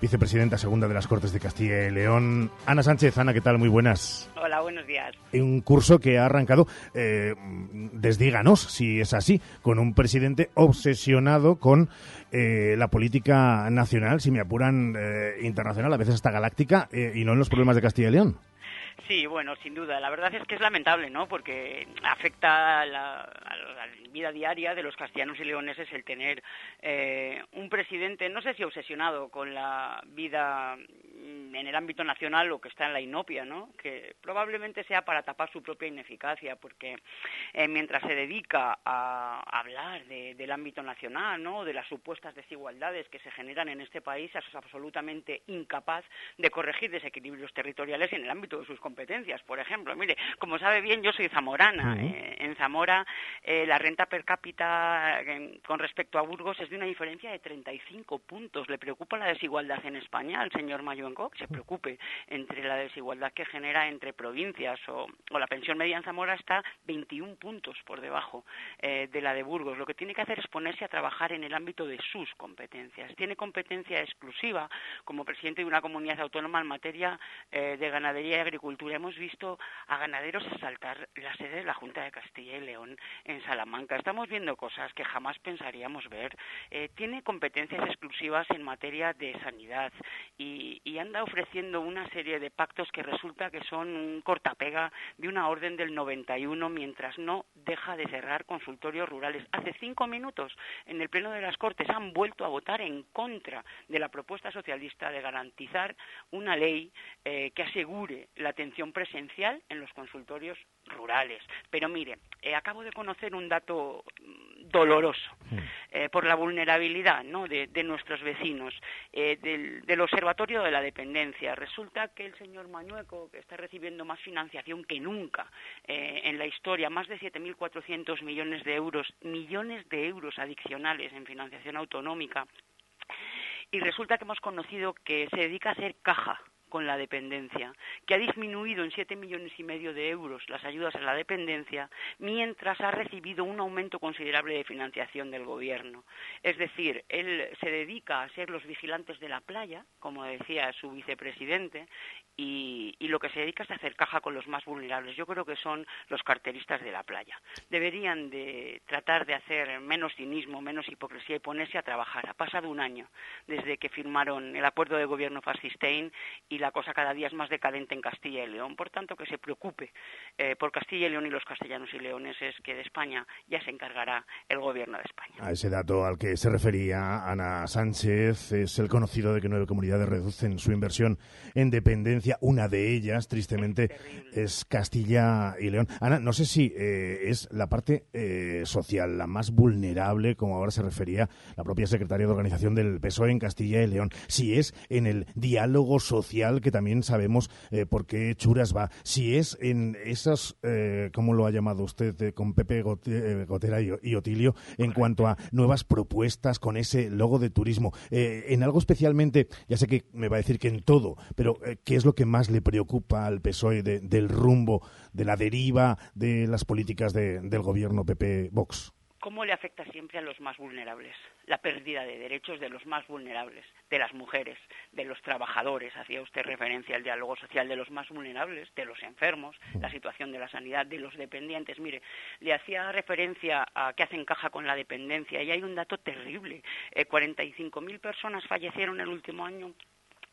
[0.00, 3.16] vicepresidenta segunda de las Cortes de Castilla y León, Ana Sánchez.
[3.16, 3.58] Ana, ¿qué tal?
[3.58, 4.30] Muy buenas.
[4.36, 5.14] Hola, buenos días.
[5.32, 7.34] Un curso que ha arrancado, eh,
[7.92, 11.88] desdíganos si es así, con un presidente obsesionado con
[12.34, 17.24] eh, la política nacional, si me apuran, eh, internacional, a veces hasta galáctica, eh, y
[17.24, 18.36] no en los problemas de Castilla y León.
[19.06, 20.00] Sí, bueno, sin duda.
[20.00, 21.28] La verdad es que es lamentable, ¿no?
[21.28, 23.28] Porque afecta a la,
[24.10, 26.42] vida diaria de los castellanos y leoneses el tener
[26.80, 30.76] eh, un presidente, no sé si obsesionado con la vida
[31.54, 33.70] en el ámbito nacional o que está en la inopia, ¿no?
[33.78, 36.96] Que probablemente sea para tapar su propia ineficacia, porque
[37.52, 41.64] eh, mientras se dedica a hablar del ámbito nacional, ¿no?
[41.64, 46.04] De las supuestas desigualdades que se generan en este país, es absolutamente incapaz
[46.38, 49.42] de corregir desequilibrios territoriales en el ámbito de sus competencias.
[49.42, 51.96] Por ejemplo, mire, como sabe bien, yo soy zamorana.
[52.00, 53.06] Eh, en Zamora,
[53.42, 55.20] eh, la renta per cápita
[55.66, 58.68] con respecto a Burgos es de una diferencia de 35 puntos.
[58.68, 61.30] ¿Le preocupa la desigualdad en España al señor Mayuenco?
[61.30, 66.02] Que se preocupe entre la desigualdad que genera entre provincias o, la pensión media en
[66.02, 68.44] Zamora está 21 puntos por debajo
[68.80, 69.76] de la de Burgos.
[69.76, 73.14] Lo que tiene que hacer es ponerse a trabajar en el ámbito de sus competencias.
[73.16, 74.70] Tiene competencia exclusiva
[75.04, 77.18] como presidente de una comunidad autónoma en materia
[77.50, 82.10] de ganadería y agricultura hemos visto a ganaderos asaltar la sede de la Junta de
[82.10, 83.96] Castilla y León en Salamanca.
[83.96, 86.36] Estamos viendo cosas que jamás pensaríamos ver.
[86.70, 89.92] Eh, tiene competencias exclusivas en materia de sanidad
[90.38, 95.48] y, anda ofreciendo una serie de pactos que resulta que son un cortapega de una
[95.48, 99.44] orden del 91 mientras no deja de cerrar consultorios rurales.
[99.50, 103.64] Hace cinco minutos en el Pleno de las Cortes han vuelto a votar en contra
[103.88, 105.96] de la propuesta socialista de garantizar
[106.30, 106.92] una ley
[107.24, 111.42] eh, que asegure la atención presencial en los consultorios rurales.
[111.68, 115.30] Pero mire, eh, acabo de conocer un dato mm, doloroso
[115.90, 117.46] eh, por la vulnerabilidad ¿no?
[117.46, 118.74] de, nuestros vecinos
[119.12, 121.54] del, del, Observatorio de la Dependencia.
[121.54, 125.46] Resulta que el señor Mañueco, que está recibiendo más financiación que nunca
[125.86, 131.76] en la historia, más de 7.400 millones de euros, millones de euros adicionales en financiación
[131.76, 132.46] autonómica,
[133.70, 136.40] y resulta que hemos conocido que se dedica a hacer caja
[136.74, 137.72] con la dependencia,
[138.04, 141.88] que ha disminuido en siete millones y medio de euros las ayudas a la dependencia,
[142.18, 146.02] mientras ha recibido un aumento considerable de financiación del gobierno.
[146.42, 150.90] Es decir, él se dedica a ser los vigilantes de la playa, como decía su
[150.90, 151.86] vicepresidente,
[152.36, 155.14] y, lo que se dedica es a hacer caja con los más vulnerables.
[155.14, 157.40] Yo creo que son los carteristas de la playa.
[157.70, 162.28] Deberían de tratar de hacer menos cinismo, menos hipocresía y ponerse a trabajar.
[162.28, 163.06] Ha pasado un año
[163.46, 166.10] desde que firmaron el acuerdo de gobierno Fascistein
[166.48, 168.74] y la cosa cada día es más decadente en Castilla y León.
[168.74, 169.92] Por tanto, que se preocupe
[170.36, 173.70] eh, por Castilla y León y los castellanos y leoneses, que de España ya se
[173.70, 175.36] encargará el gobierno de España.
[175.38, 179.66] A ese dato al que se refería Ana Sánchez es el conocido de que nueve
[179.66, 181.18] comunidades reducen su inversión
[181.54, 182.23] en dependencia.
[182.40, 183.90] Una de ellas, tristemente,
[184.32, 185.88] es, Castilla y León.
[186.00, 190.70] Ana, no sé si eh, es la parte eh, social la más vulnerable, como ahora
[190.70, 194.10] se refería la propia secretaria de organización del PSOE en Castilla y León.
[194.28, 198.90] Si es en el diálogo social que también sabemos eh, por qué Churas va.
[199.02, 204.54] Si es en esas, eh, ¿cómo lo ha llamado usted, con Pepe Gotera y, Otilio,
[204.78, 207.92] en cuanto a nuevas propuestas con ese logo de turismo?
[208.10, 211.96] en algo especialmente, ya sé que me va a decir que en todo, pero ¿qué
[211.96, 216.64] es lo que más le preocupa al PSOE del rumbo, de la deriva de las
[216.64, 218.92] políticas del gobierno PP Vox?
[219.24, 221.16] ¿Cómo le afecta siempre a los más vulnerables?
[221.46, 224.58] La pérdida de derechos de los más vulnerables, de las mujeres,
[224.92, 229.02] de los trabajadores, hacía usted referencia al diálogo social de los más vulnerables, de los
[229.02, 231.80] enfermos, la situación de la sanidad, de los dependientes.
[231.80, 232.02] Mire,
[232.40, 236.62] le hacía referencia a que hacen caja con la dependencia y hay un dato terrible.
[236.90, 239.72] Eh, 45.000 personas fallecieron el último año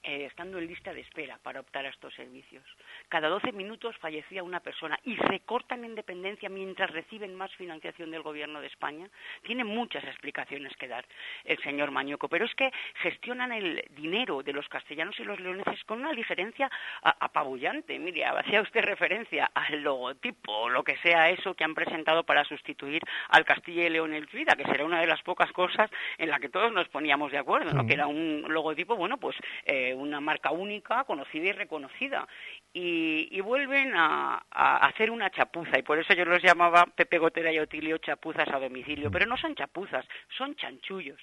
[0.03, 2.63] eh, estando en lista de espera para optar a estos servicios.
[3.07, 8.23] Cada 12 minutos fallecía una persona y recortan en dependencia mientras reciben más financiación del
[8.23, 9.07] Gobierno de España.
[9.43, 11.05] Tiene muchas explicaciones que dar
[11.43, 15.83] el señor Mañoco, pero es que gestionan el dinero de los castellanos y los leoneses
[15.85, 16.71] con una ligerencia
[17.03, 17.99] apabullante.
[17.99, 22.43] Mire, hacía usted referencia al logotipo o lo que sea eso que han presentado para
[22.45, 26.29] sustituir al Castilla y León el Vida, que será una de las pocas cosas en
[26.29, 27.85] la que todos nos poníamos de acuerdo, ¿no?
[27.85, 29.35] que era un logotipo, bueno, pues
[29.65, 32.27] eh, una marca única, conocida y reconocida.
[32.73, 37.59] Y, vuelven a, hacer una chapuza, y por eso yo los llamaba Pepe Gotera y
[37.59, 39.13] Otilio chapuzas a domicilio, mm.
[39.13, 40.05] pero no son chapuzas,
[40.37, 41.19] son chanchullos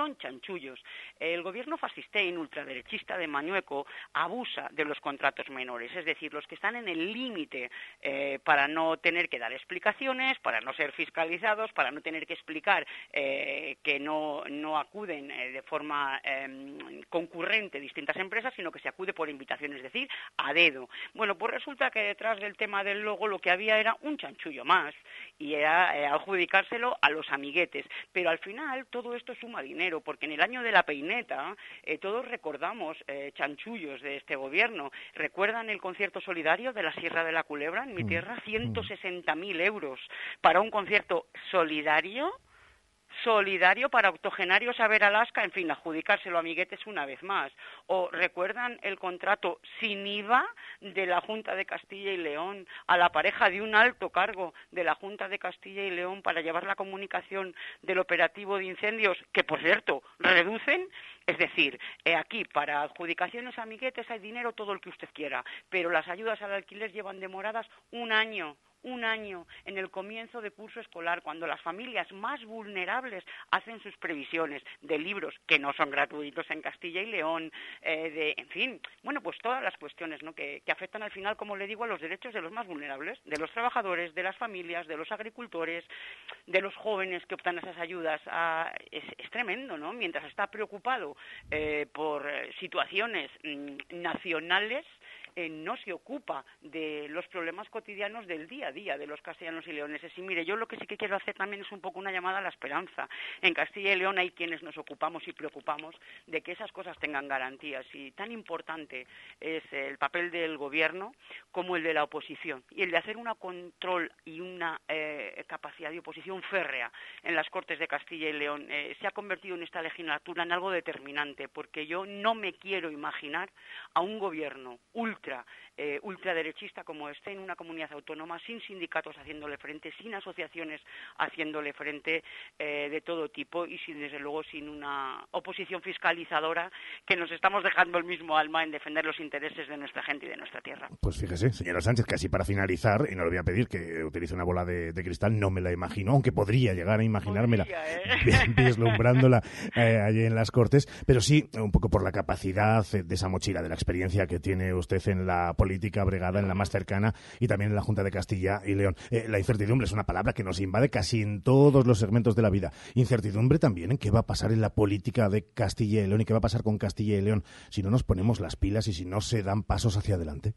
[0.00, 0.80] son chanchullos.
[1.18, 6.54] El gobierno fascistein ultraderechista de Mañueco abusa de los contratos menores, es decir, los que
[6.54, 11.70] están en el límite eh, para no tener que dar explicaciones, para no ser fiscalizados,
[11.72, 17.78] para no tener que explicar eh, que no, no acuden eh, de forma em, concurrente
[17.78, 20.08] distintas empresas, sino que se acude por invitación, es decir,
[20.38, 20.88] a dedo.
[21.12, 24.64] Bueno, pues resulta que detrás del tema del logo lo que había era un chanchullo
[24.64, 24.94] más
[25.38, 27.84] y era adjudicárselo a los amiguetes.
[28.12, 31.98] Pero al final todo esto suma dinero porque en el año de la peineta eh,
[31.98, 34.92] todos recordamos eh, chanchullos de este gobierno.
[35.14, 38.36] ¿Recuerdan el concierto solidario de la Sierra de la Culebra en mi mm, tierra?
[38.46, 39.60] 160.000 mm.
[39.60, 39.98] euros
[40.40, 42.30] para un concierto solidario
[43.24, 47.52] solidario para octogenarios a ver Alaska, en fin, adjudicárselo a amiguetes una vez más.
[47.86, 50.46] O recuerdan el contrato sin IVA
[50.80, 54.84] de la Junta de Castilla y León a la pareja de un alto cargo de
[54.84, 59.44] la Junta de Castilla y León para llevar la comunicación del operativo de incendios, que
[59.44, 60.88] por cierto reducen.
[61.26, 65.44] Es decir, eh, aquí para adjudicaciones a amiguetes hay dinero todo el que usted quiera,
[65.68, 70.50] pero las ayudas al alquiler llevan demoradas un año un año en el comienzo de
[70.50, 75.90] curso escolar, cuando las familias más vulnerables hacen sus previsiones de libros que no son
[75.90, 80.34] gratuitos en Castilla y León, eh, de, en fin, bueno, pues todas las cuestiones ¿no?
[80.34, 83.38] que, afectan al final, como le digo, a los derechos de los más vulnerables, de
[83.38, 85.84] los trabajadores, de las familias, de los agricultores,
[86.46, 88.20] de los jóvenes que optan a esas ayudas.
[88.26, 89.92] Ah, es, tremendo, ¿no?
[89.92, 91.16] Mientras está preocupado
[91.50, 94.84] eh, por eh, situaciones mm, nacionales,
[95.36, 99.66] eh, no se ocupa de los problemas cotidianos del día a día de los castellanos
[99.66, 100.12] y leoneses.
[100.16, 102.38] Y mire, yo lo que sí que quiero hacer también es un poco una llamada
[102.38, 103.08] a la esperanza.
[103.40, 105.94] En Castilla y León hay quienes nos ocupamos y preocupamos
[106.26, 107.86] de que esas cosas tengan garantías.
[107.94, 109.06] Y tan importante
[109.40, 111.14] es el papel del gobierno
[111.50, 112.62] como el de la oposición.
[112.70, 116.90] Y el de hacer un control y una eh, capacidad de oposición férrea
[117.22, 120.52] en las Cortes de Castilla y León eh, se ha convertido en esta legislatura en
[120.52, 123.50] algo determinante, porque yo no me quiero imaginar
[123.94, 125.44] a un gobierno ultra involucra
[125.76, 130.78] eh, ultraderechista como este en una comunidad autónoma, sin sindicatos haciéndole frente, sin asociaciones
[131.16, 132.22] haciéndole frente
[132.58, 136.70] eh, de todo tipo y sin, desde luego sin una oposición fiscalizadora
[137.06, 140.28] que nos estamos dejando el mismo alma en defender los intereses de nuestra gente y
[140.28, 140.90] de nuestra tierra.
[141.00, 144.34] Pues fíjese, señora Sánchez, casi para finalizar, y no le voy a pedir que utilice
[144.34, 148.52] una bola de, cristal, no me la imagino, aunque podría llegar a imaginármela ¿eh?
[148.54, 149.40] vislumbrándola
[149.74, 153.70] allí en las Cortes, pero sí un poco por la capacidad de esa mochila, de
[153.70, 157.46] la experiencia que tiene usted en la política política bregada en la más cercana y
[157.46, 158.96] también en la Junta de Castilla y León.
[159.12, 162.42] Eh, la incertidumbre es una palabra que nos invade casi en todos los segmentos de
[162.42, 162.72] la vida.
[162.94, 166.24] Incertidumbre también en qué va a pasar en la política de Castilla y León y
[166.24, 168.92] qué va a pasar con Castilla y León si no nos ponemos las pilas y
[168.92, 170.54] si no se dan pasos hacia adelante.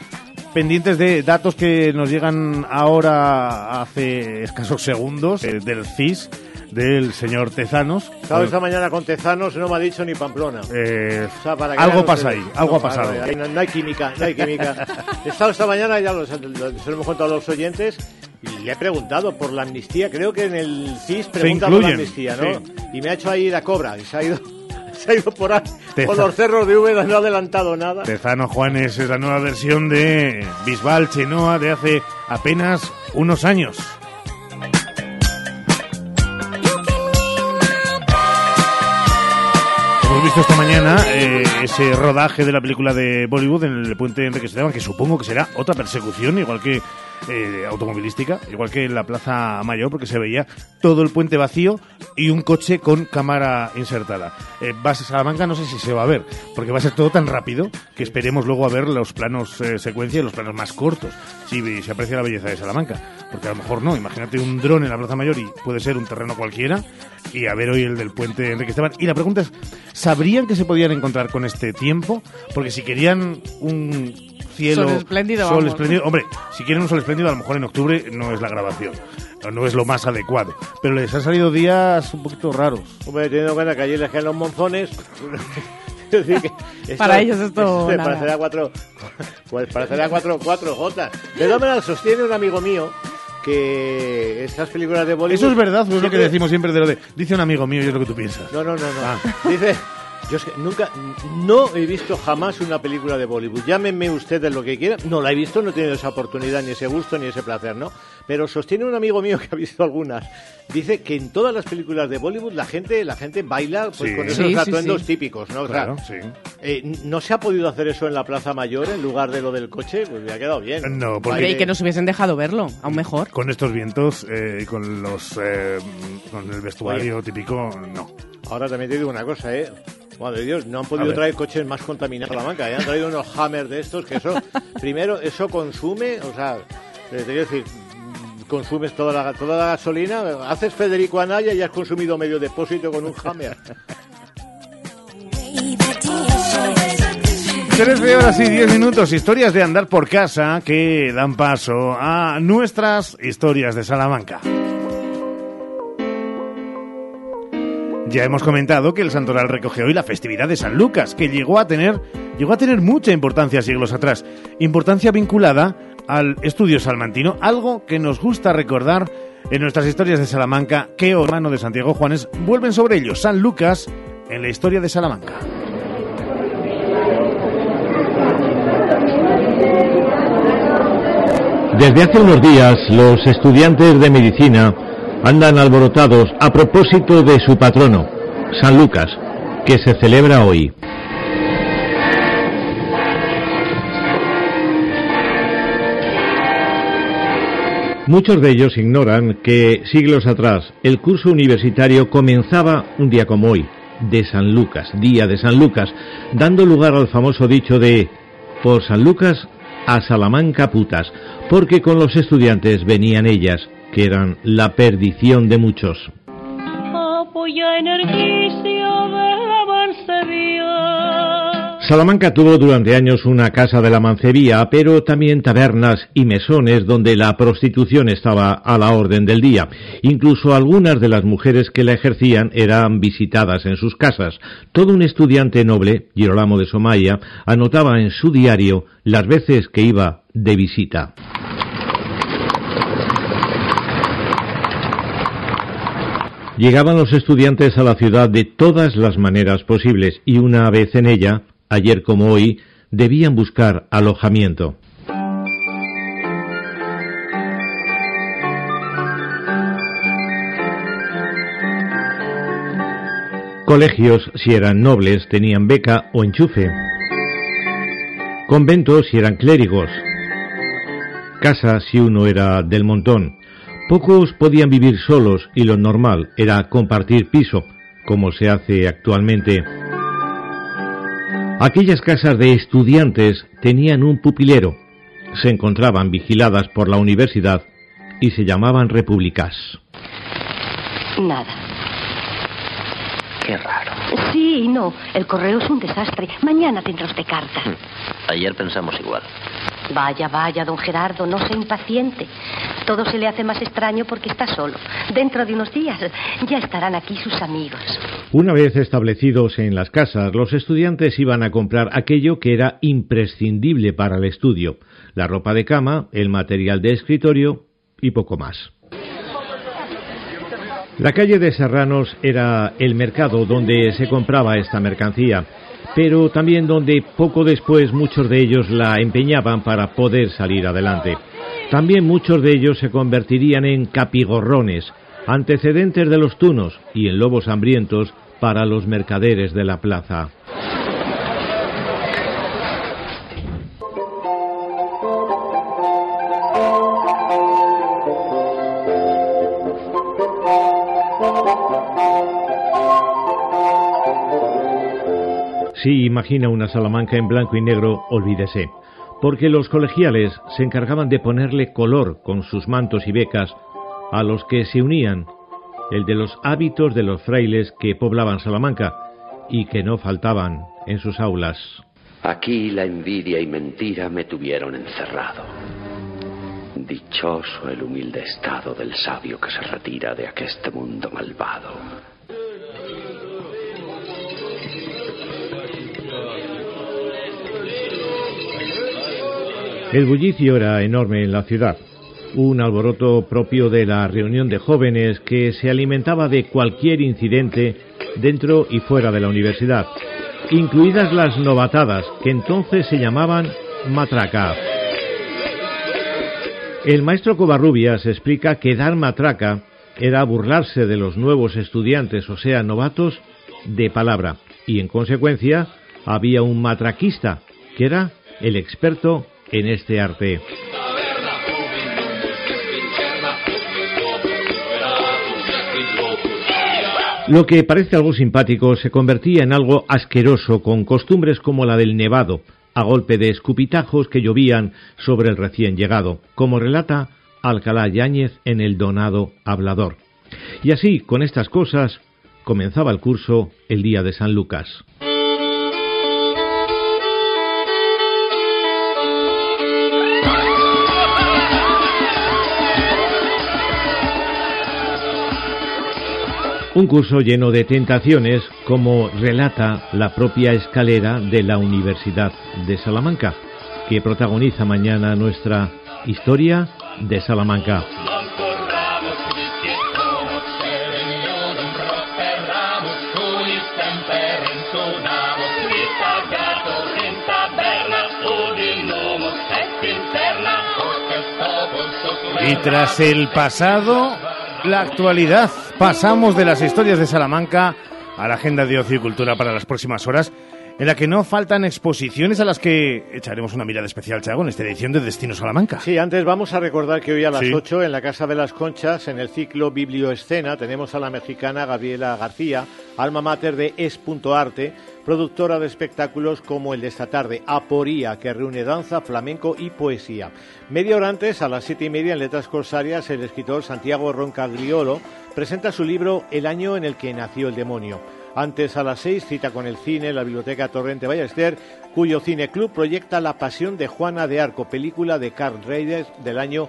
[0.55, 6.30] pendientes de datos que nos llegan ahora hace escasos segundos eh, del CIS
[6.70, 8.11] del señor Tezanos.
[8.22, 10.62] Estaba esta mañana con Tezanos, no me ha dicho ni Pamplona.
[10.74, 13.12] Eh, O sea, para que algo pasa ahí, algo No, ha pasado.
[13.36, 14.86] no, no hay química, no hay química.
[15.26, 17.98] He estado esta mañana, ya se lo hemos contado a los oyentes,
[18.43, 20.11] y le he preguntado por la amnistía.
[20.11, 22.55] Creo que en el CIS pregunta por la amnistía, ¿no?
[22.55, 22.72] sí.
[22.95, 24.38] Y me ha hecho ahí la cobra, y se ha ido,
[24.93, 25.61] se ha ido por ahí,
[25.95, 28.03] Teza- por los cerros de Úbeda, no ha adelantado nada.
[28.03, 33.78] Tezano Juanes es la nueva versión de Bisbal Chenoa de hace apenas unos años.
[40.05, 44.26] Hemos visto esta mañana eh, ese rodaje de la película de Bollywood en el puente
[44.26, 46.82] Enrique Esteban, que supongo que será otra persecución, igual que
[47.29, 50.47] eh, automovilística, igual que en la Plaza Mayor, porque se veía
[50.81, 51.79] todo el puente vacío
[52.16, 54.37] y un coche con cámara insertada.
[54.61, 56.93] Eh, vas a Salamanca, no sé si se va a ver, porque va a ser
[56.93, 60.55] todo tan rápido que esperemos luego a ver los planos eh, secuencia y los planos
[60.55, 61.12] más cortos,
[61.47, 63.01] si se aprecia la belleza de Salamanca.
[63.31, 65.97] Porque a lo mejor no, imagínate un dron en la Plaza Mayor y puede ser
[65.97, 66.85] un terreno cualquiera,
[67.33, 68.93] y a ver hoy el del puente Enrique Esteban.
[68.99, 69.53] Y la pregunta es,
[69.93, 72.23] ¿sabrían que se podían encontrar con este tiempo?
[72.55, 74.84] Porque si querían un cielo...
[74.88, 75.70] Sol espléndido, sol vamos.
[75.72, 76.24] espléndido, hombre,
[76.57, 78.93] si quieren un sol espléndido, a lo mejor en octubre no es la grabación,
[79.53, 80.55] no es lo más adecuado.
[80.82, 82.80] Pero les han salido días un poquito raros.
[83.07, 84.90] Hombre, teniendo en cuenta que allí les quedan los monzones.
[86.12, 88.70] esto- Para ellos esto esto parecerá cuatro,
[89.49, 91.11] pues parecerá cuatro, cuatro gotas.
[91.38, 92.90] De todas maneras, sostiene un amigo mío
[93.45, 95.34] que estas películas de Bollywood.
[95.38, 96.99] Eso es verdad, es lo que siempre- decimos siempre de lo de...
[97.16, 98.53] Dice un amigo mío y es lo que tú piensas.
[98.53, 99.01] No, no, no, no.
[99.05, 99.18] Ah.
[99.49, 99.74] Dice,
[100.31, 100.91] yo es que nunca,
[101.45, 103.64] no he visto jamás una película de Bollywood.
[103.66, 104.99] Llámenme ustedes lo que quieran.
[105.09, 107.77] No la he visto, no he tenido esa oportunidad, ni ese gusto, ni ese placer,
[107.77, 107.93] ¿no?
[108.27, 110.25] Pero sostiene un amigo mío que ha visto algunas.
[110.73, 114.16] Dice que en todas las películas de Bollywood la gente, la gente baila pues, Sí.
[114.16, 115.07] con esos sí, atuendos sí.
[115.09, 115.62] típicos, ¿no?
[115.62, 116.14] O sea, Claro, sí.
[116.62, 119.53] eh, ¿No se ha podido hacer eso en la Plaza Mayor en lugar de lo
[119.53, 120.05] del coche?
[120.09, 120.99] Pues me ha quedado bien.
[120.99, 123.29] No, porque- y que nos hubiesen dejado verlo, aún mejor.
[123.31, 125.79] Con estos vientos eh, y con los eh,
[126.31, 128.11] con el vestuario típico, no.
[128.51, 129.70] Ahora también te digo una cosa, ¿eh?
[130.19, 132.77] Madre de Dios, no han podido traer coches más contaminados a la banca, ¿eh?
[132.77, 134.35] Han traído unos Hammer de estos que eso,
[134.81, 136.59] primero, eso consume, o sea,
[137.11, 137.65] te quiero decir,
[138.49, 143.05] consumes toda la, toda la gasolina, haces Federico Anaya y has consumido medio depósito con
[143.05, 143.57] un Hammer.
[147.77, 153.17] 13 horas y 10 minutos, historias de andar por casa que dan paso a nuestras
[153.21, 154.41] historias de Salamanca.
[158.13, 161.59] Ya hemos comentado que el Santoral recoge hoy la festividad de San Lucas, que llegó
[161.59, 161.99] a tener,
[162.39, 164.23] llegó a tener mucha importancia siglos atrás.
[164.59, 169.11] Importancia vinculada al estudio salmantino, algo que nos gusta recordar
[169.51, 173.15] en nuestras historias de Salamanca, que hermano de Santiago Juanes vuelven sobre ello.
[173.15, 173.91] San Lucas
[174.29, 175.33] en la historia de Salamanca.
[181.79, 184.91] Desde hace unos días, los estudiantes de medicina
[185.25, 188.09] andan alborotados a propósito de su patrono,
[188.61, 189.07] San Lucas,
[189.64, 190.73] que se celebra hoy.
[198.09, 203.64] Muchos de ellos ignoran que siglos atrás el curso universitario comenzaba un día como hoy,
[204.11, 205.89] de San Lucas, día de San Lucas,
[206.33, 208.09] dando lugar al famoso dicho de
[208.62, 209.47] por San Lucas
[209.87, 211.12] a Salamanca putas,
[211.49, 215.99] porque con los estudiantes venían ellas, que eran la perdición de muchos.
[221.88, 227.16] Salamanca tuvo durante años una casa de la mancebía, pero también tabernas y mesones donde
[227.16, 229.68] la prostitución estaba a la orden del día.
[230.01, 234.38] Incluso algunas de las mujeres que la ejercían eran visitadas en sus casas.
[234.70, 240.22] Todo un estudiante noble, Girolamo de Somaya, anotaba en su diario las veces que iba
[240.32, 241.14] de visita.
[246.63, 251.07] Llegaban los estudiantes a la ciudad de todas las maneras posibles y una vez en
[251.07, 252.61] ella, ayer como hoy,
[252.93, 254.77] debían buscar alojamiento.
[263.67, 266.71] Colegios, si eran nobles, tenían beca o enchufe.
[268.47, 269.91] Conventos, si eran clérigos.
[271.41, 273.41] Casa, si uno era del montón.
[273.93, 277.62] Pocos podían vivir solos y lo normal era compartir piso,
[278.07, 279.62] como se hace actualmente.
[281.61, 284.74] Aquellas casas de estudiantes tenían un pupilero,
[285.43, 287.64] se encontraban vigiladas por la universidad
[288.18, 289.55] y se llamaban repúblicas.
[291.20, 291.55] Nada.
[293.45, 293.93] Qué raro.
[294.32, 294.95] Sí y no.
[295.12, 296.28] El correo es un desastre.
[296.40, 297.61] Mañana tendrá usted carta.
[298.28, 299.22] Ayer pensamos igual.
[299.95, 302.26] Vaya, vaya, don Gerardo, no sea impaciente.
[302.87, 304.74] Todo se le hace más extraño porque está solo.
[305.14, 306.01] Dentro de unos días
[306.49, 307.80] ya estarán aquí sus amigos.
[308.33, 313.93] Una vez establecidos en las casas, los estudiantes iban a comprar aquello que era imprescindible
[313.93, 314.78] para el estudio,
[315.14, 317.66] la ropa de cama, el material de escritorio
[318.01, 318.72] y poco más.
[320.99, 325.45] La calle de Serranos era el mercado donde se compraba esta mercancía,
[325.95, 331.16] pero también donde poco después muchos de ellos la empeñaban para poder salir adelante.
[331.70, 334.93] También muchos de ellos se convertirían en capigorrones,
[335.26, 340.30] antecedentes de los tunos y en lobos hambrientos para los mercaderes de la plaza.
[355.83, 358.70] Si imagina una Salamanca en blanco y negro, olvídese,
[359.20, 363.53] porque los colegiales se encargaban de ponerle color con sus mantos y becas
[364.12, 365.26] a los que se unían
[365.91, 368.95] el de los hábitos de los frailes que poblaban Salamanca
[369.51, 371.59] y que no faltaban en sus aulas.
[372.22, 375.43] Aquí la envidia y mentira me tuvieron encerrado.
[376.76, 382.12] Dichoso el humilde estado del sabio que se retira de aqueste mundo malvado.
[389.93, 391.76] El bullicio era enorme en la ciudad,
[392.34, 397.76] un alboroto propio de la reunión de jóvenes que se alimentaba de cualquier incidente
[398.16, 399.86] dentro y fuera de la universidad,
[400.51, 403.53] incluidas las novatadas, que entonces se llamaban
[403.90, 404.55] matraca.
[406.86, 409.62] El maestro Covarrubias explica que dar matraca
[410.01, 413.20] era burlarse de los nuevos estudiantes, o sea, novatos,
[413.66, 414.36] de palabra,
[414.66, 415.68] y en consecuencia
[416.07, 417.43] había un matraquista,
[417.76, 420.40] que era el experto en este arte.
[427.28, 431.96] Lo que parece algo simpático se convertía en algo asqueroso con costumbres como la del
[431.96, 432.42] nevado,
[432.74, 437.11] a golpe de escupitajos que llovían sobre el recién llegado, como relata
[437.42, 439.96] Alcalá Yáñez en El Donado Hablador.
[440.62, 442.00] Y así, con estas cosas,
[442.44, 444.84] comenzaba el curso el día de San Lucas.
[456.75, 462.33] Un curso lleno de tentaciones, como relata la propia escalera de la Universidad
[462.66, 463.35] de Salamanca,
[463.91, 465.68] que protagoniza mañana nuestra
[466.07, 466.68] historia
[466.99, 467.85] de Salamanca.
[482.49, 484.16] Y tras el pasado,
[484.64, 485.51] la actualidad.
[485.83, 487.74] Pasamos de las historias de Salamanca
[488.16, 490.33] a la agenda de ocio y cultura para las próximas horas,
[490.78, 494.49] en la que no faltan exposiciones a las que echaremos una mirada especial, Chago, en
[494.51, 495.80] esta edición de Destino Salamanca.
[495.80, 497.53] Sí, antes vamos a recordar que hoy a las Sí.
[497.53, 501.66] 8 en la Casa de las Conchas, en el ciclo Biblioescena, tenemos a la mexicana
[501.66, 502.64] Gabriela García,
[502.97, 504.72] alma mater de Es.arte,
[505.05, 510.30] productora de espectáculos como el de esta tarde, Aporía, que reúne danza, flamenco y poesía.
[510.70, 515.01] Media hora antes, a las siete y media, en Letras Corsarias, el escritor Santiago Roncagliolo
[515.33, 518.01] presenta su libro El año en el que nació el demonio.
[518.35, 521.59] Antes, a las seis, cita con el cine, la Biblioteca Torrente Ballester,
[521.95, 526.39] cuyo Cine Club proyecta La Pasión de Juana de Arco, película de Carl Reiters del
[526.39, 526.68] año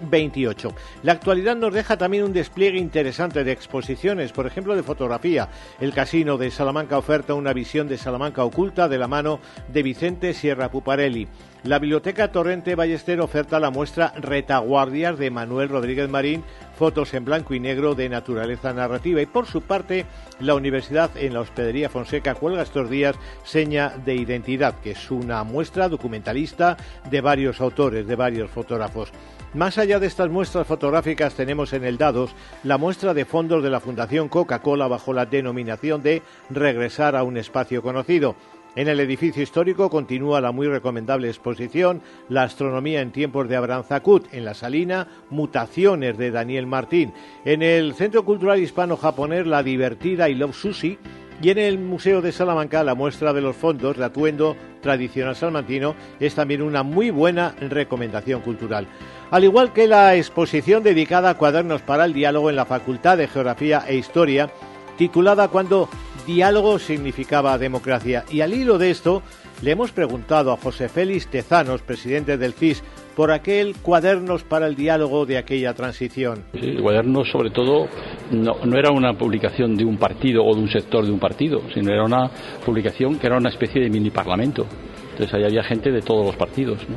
[0.00, 0.74] 1928.
[1.02, 5.48] La actualidad nos deja también un despliegue interesante de exposiciones, por ejemplo, de fotografía.
[5.80, 9.40] El Casino de Salamanca oferta una visión de Salamanca oculta de la mano
[9.72, 11.28] de Vicente Sierra Puparelli.
[11.64, 16.44] La Biblioteca Torrente Ballester oferta la muestra Retaguardias de Manuel Rodríguez Marín,
[16.78, 19.20] fotos en blanco y negro de naturaleza narrativa.
[19.20, 20.06] Y por su parte,
[20.38, 25.42] la Universidad en la Hospedería Fonseca cuelga estos días Seña de Identidad, que es una
[25.42, 26.76] muestra documentalista
[27.10, 29.12] de varios autores, de varios fotógrafos.
[29.54, 32.34] Más allá de estas muestras fotográficas tenemos en el Dados
[32.64, 37.38] la muestra de fondos de la Fundación Coca-Cola bajo la denominación de Regresar a un
[37.38, 38.36] espacio conocido.
[38.76, 43.84] En el edificio histórico continúa la muy recomendable exposición La astronomía en tiempos de Abraham
[43.84, 44.26] Zacut.
[44.32, 47.14] En la Salina, Mutaciones de Daniel Martín.
[47.46, 50.98] En el Centro Cultural Hispano-Japonés, La divertida y Love Sushi.
[51.40, 55.94] Y en el Museo de Salamanca, la muestra de los fondos de atuendo tradicional salmantino
[56.18, 58.88] es también una muy buena recomendación cultural.
[59.30, 63.28] Al igual que la exposición dedicada a cuadernos para el diálogo en la Facultad de
[63.28, 64.50] Geografía e Historia,
[64.96, 65.88] titulada Cuando
[66.26, 68.24] diálogo significaba democracia.
[68.30, 69.22] Y al hilo de esto,
[69.62, 72.82] le hemos preguntado a José Félix Tezanos, presidente del CIS,
[73.18, 76.44] por aquel cuadernos para el diálogo de aquella transición.
[76.52, 77.88] El cuaderno, sobre todo,
[78.30, 81.60] no, no, era una publicación de un partido o de un sector de un partido,
[81.74, 82.30] sino era una
[82.64, 84.66] publicación que era una especie de mini parlamento.
[85.10, 86.78] Entonces ahí había gente de todos los partidos.
[86.88, 86.94] ¿no?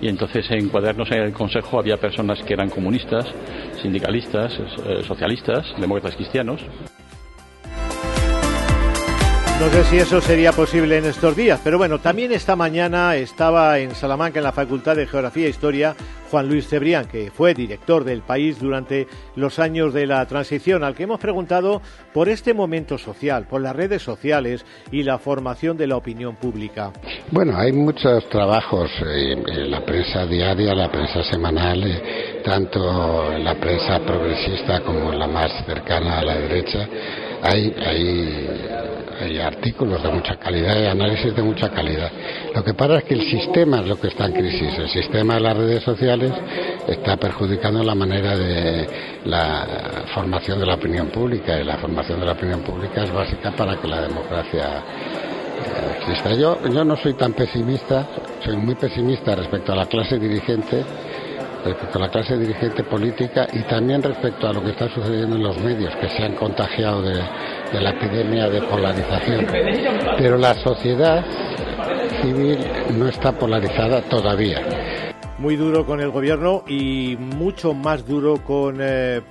[0.00, 3.26] Y entonces en cuadernos en el Consejo había personas que eran comunistas,
[3.82, 6.62] sindicalistas, eh, socialistas, demócratas cristianos.
[9.60, 13.80] No sé si eso sería posible en estos días, pero bueno, también esta mañana estaba
[13.80, 15.96] en Salamanca, en la Facultad de Geografía e Historia,
[16.30, 20.94] Juan Luis Cebrián, que fue director del país durante los años de la transición, al
[20.94, 21.82] que hemos preguntado
[22.14, 26.92] por este momento social, por las redes sociales y la formación de la opinión pública.
[27.32, 33.58] Bueno, hay muchos trabajos en la prensa diaria, la prensa semanal, eh, tanto en la
[33.58, 36.88] prensa progresista como la más cercana a la derecha.
[37.42, 38.78] Hay, hay
[39.20, 42.10] hay artículos de mucha calidad y análisis de mucha calidad.
[42.54, 44.78] Lo que pasa es que el sistema es lo que está en crisis.
[44.78, 46.32] El sistema de las redes sociales
[46.86, 48.86] está perjudicando la manera de
[49.24, 49.66] la
[50.14, 53.76] formación de la opinión pública y la formación de la opinión pública es básica para
[53.76, 56.34] que la democracia eh, exista.
[56.34, 58.06] Yo, yo no soy tan pesimista,
[58.44, 60.84] soy muy pesimista respecto a la clase dirigente
[61.68, 65.42] respecto a la clase dirigente política y también respecto a lo que está sucediendo en
[65.42, 67.22] los medios, que se han contagiado de,
[67.72, 69.46] de la epidemia de polarización.
[70.16, 71.24] Pero la sociedad
[72.22, 72.58] civil
[72.96, 74.62] no está polarizada todavía
[75.38, 79.22] muy duro con el gobierno y mucho más duro con eh.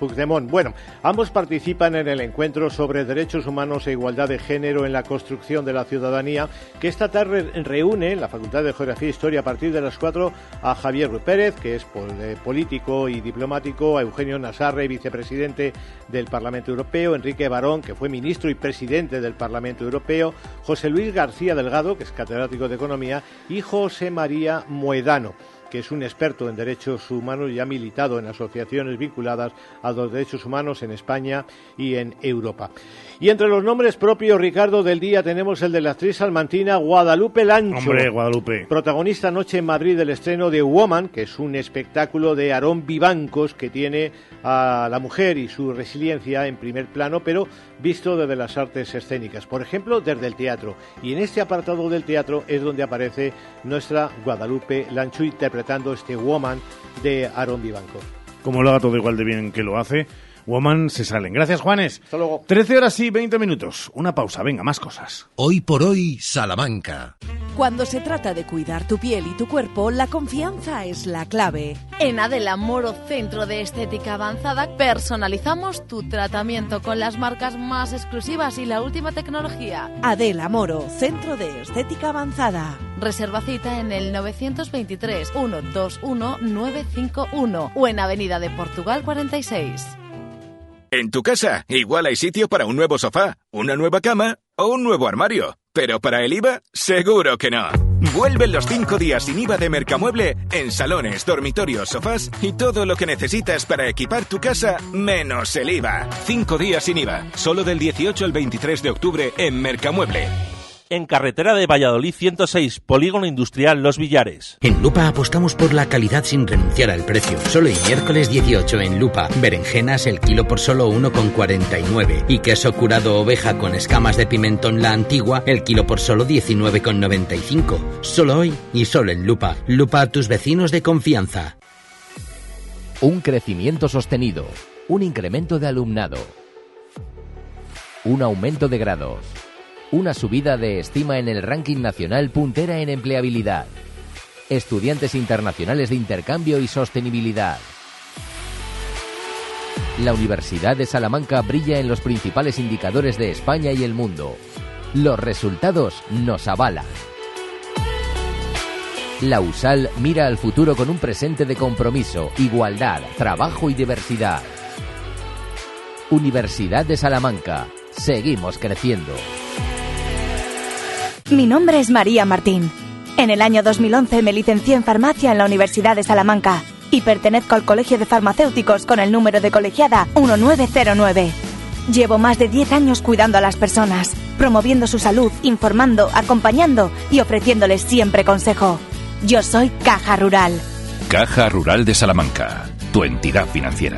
[0.44, 5.04] Bueno, ambos participan en el encuentro sobre derechos humanos e igualdad de género en la
[5.04, 6.48] construcción de la ciudadanía,
[6.80, 10.32] que esta tarde reúne la Facultad de Geografía e Historia a partir de las 4
[10.62, 15.74] a Javier Ruiz Pérez, que es eh, político y diplomático, a Eugenio Nasarre, vicepresidente
[16.08, 20.34] del Parlamento Europeo, Enrique Barón, que fue ministro y presidente del Parlamento Europeo,
[20.64, 25.34] José Luis García Delgado, que es catedrático de Economía, y José María Moedano
[25.70, 30.12] que es un experto en derechos humanos y ha militado en asociaciones vinculadas a los
[30.12, 31.46] derechos humanos en España
[31.78, 32.72] y en Europa.
[33.20, 37.46] Y entre los nombres propios, Ricardo, del día tenemos el de la actriz salmantina Guadalupe
[37.46, 37.90] Lancho.
[37.90, 38.66] Hombre, Guadalupe.
[38.68, 43.54] Protagonista anoche en Madrid del estreno de Woman, que es un espectáculo de Aarón Vivancos
[43.54, 44.12] que tiene
[44.44, 47.48] a la mujer y su resiliencia en primer plano, pero
[47.80, 49.46] visto desde las artes escénicas.
[49.46, 50.76] Por ejemplo, desde el teatro.
[51.02, 55.24] Y en este apartado del teatro es donde aparece nuestra Guadalupe Lancho
[55.58, 56.62] interpretando este Woman
[57.02, 58.04] de Aarón Vivancos.
[58.44, 60.06] Como lo haga todo igual de bien que lo hace,
[60.48, 61.34] Woman se salen.
[61.34, 62.02] Gracias, Juanes.
[62.04, 62.42] Hasta luego.
[62.48, 63.92] 13 horas y 20 minutos.
[63.94, 65.28] Una pausa, venga, más cosas.
[65.36, 67.18] Hoy por hoy, Salamanca.
[67.58, 71.76] Cuando se trata de cuidar tu piel y tu cuerpo, la confianza es la clave.
[72.00, 78.60] En Adela Moro Centro de Estética Avanzada personalizamos tu tratamiento con las marcas más exclusivas
[78.60, 79.92] y la última tecnología.
[80.04, 82.78] Adela Moro, Centro de Estética Avanzada.
[83.00, 89.98] Reserva cita en el 923 121 951 o en Avenida de Portugal 46.
[90.90, 94.84] En tu casa, igual hay sitio para un nuevo sofá, una nueva cama o un
[94.84, 95.58] nuevo armario.
[95.74, 97.68] Pero para el IVA, seguro que no.
[98.14, 102.96] Vuelven los 5 días sin IVA de Mercamueble en salones, dormitorios, sofás y todo lo
[102.96, 106.08] que necesitas para equipar tu casa, menos el IVA.
[106.26, 110.57] 5 días sin IVA, solo del 18 al 23 de octubre en Mercamueble
[110.90, 114.58] en carretera de Valladolid 106, Polígono Industrial Los Villares.
[114.62, 117.38] En Lupa apostamos por la calidad sin renunciar al precio.
[117.50, 119.30] Solo el miércoles 18 en Lupa.
[119.42, 122.26] Berenjenas el kilo por solo 1,49.
[122.28, 128.04] Y queso curado oveja con escamas de pimentón la antigua el kilo por solo 19,95.
[128.04, 129.56] Solo hoy y solo en Lupa.
[129.68, 131.58] Lupa a tus vecinos de confianza.
[133.02, 134.46] Un crecimiento sostenido.
[134.88, 136.18] Un incremento de alumnado.
[138.06, 139.47] Un aumento de grados
[139.92, 143.66] una subida de estima en el ranking nacional puntera en empleabilidad.
[144.50, 147.58] Estudiantes internacionales de intercambio y sostenibilidad.
[150.04, 154.36] La Universidad de Salamanca brilla en los principales indicadores de España y el mundo.
[154.94, 156.86] Los resultados nos avalan.
[159.22, 164.44] La USAL mira al futuro con un presente de compromiso, igualdad, trabajo y diversidad.
[166.12, 167.68] Universidad de Salamanca.
[167.92, 169.14] Seguimos creciendo.
[171.30, 172.72] Mi nombre es María Martín.
[173.18, 177.56] En el año 2011 me licencié en farmacia en la Universidad de Salamanca y pertenezco
[177.56, 181.32] al Colegio de Farmacéuticos con el número de colegiada 1909.
[181.92, 187.20] Llevo más de 10 años cuidando a las personas, promoviendo su salud, informando, acompañando y
[187.20, 188.80] ofreciéndoles siempre consejo.
[189.26, 190.54] Yo soy Caja Rural.
[191.10, 193.98] Caja Rural de Salamanca, tu entidad financiera.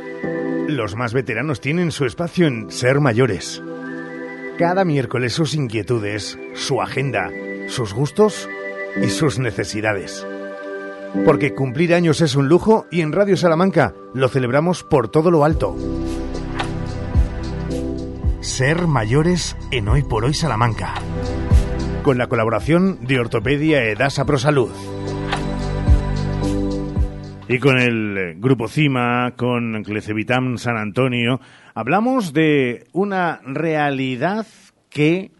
[0.71, 3.61] los más veteranos tienen su espacio en Ser Mayores.
[4.57, 7.29] Cada miércoles sus inquietudes, su agenda,
[7.67, 8.49] sus gustos
[9.01, 10.25] y sus necesidades.
[11.25, 15.43] Porque cumplir años es un lujo y en Radio Salamanca lo celebramos por todo lo
[15.43, 15.75] alto.
[18.39, 20.95] Ser Mayores en Hoy por Hoy Salamanca.
[22.03, 24.71] Con la colaboración de Ortopedia Edasa Prosalud.
[27.51, 31.41] Y con el eh, Grupo CIMA, con Clecevitam San Antonio,
[31.73, 34.47] hablamos de una realidad
[34.89, 35.31] que,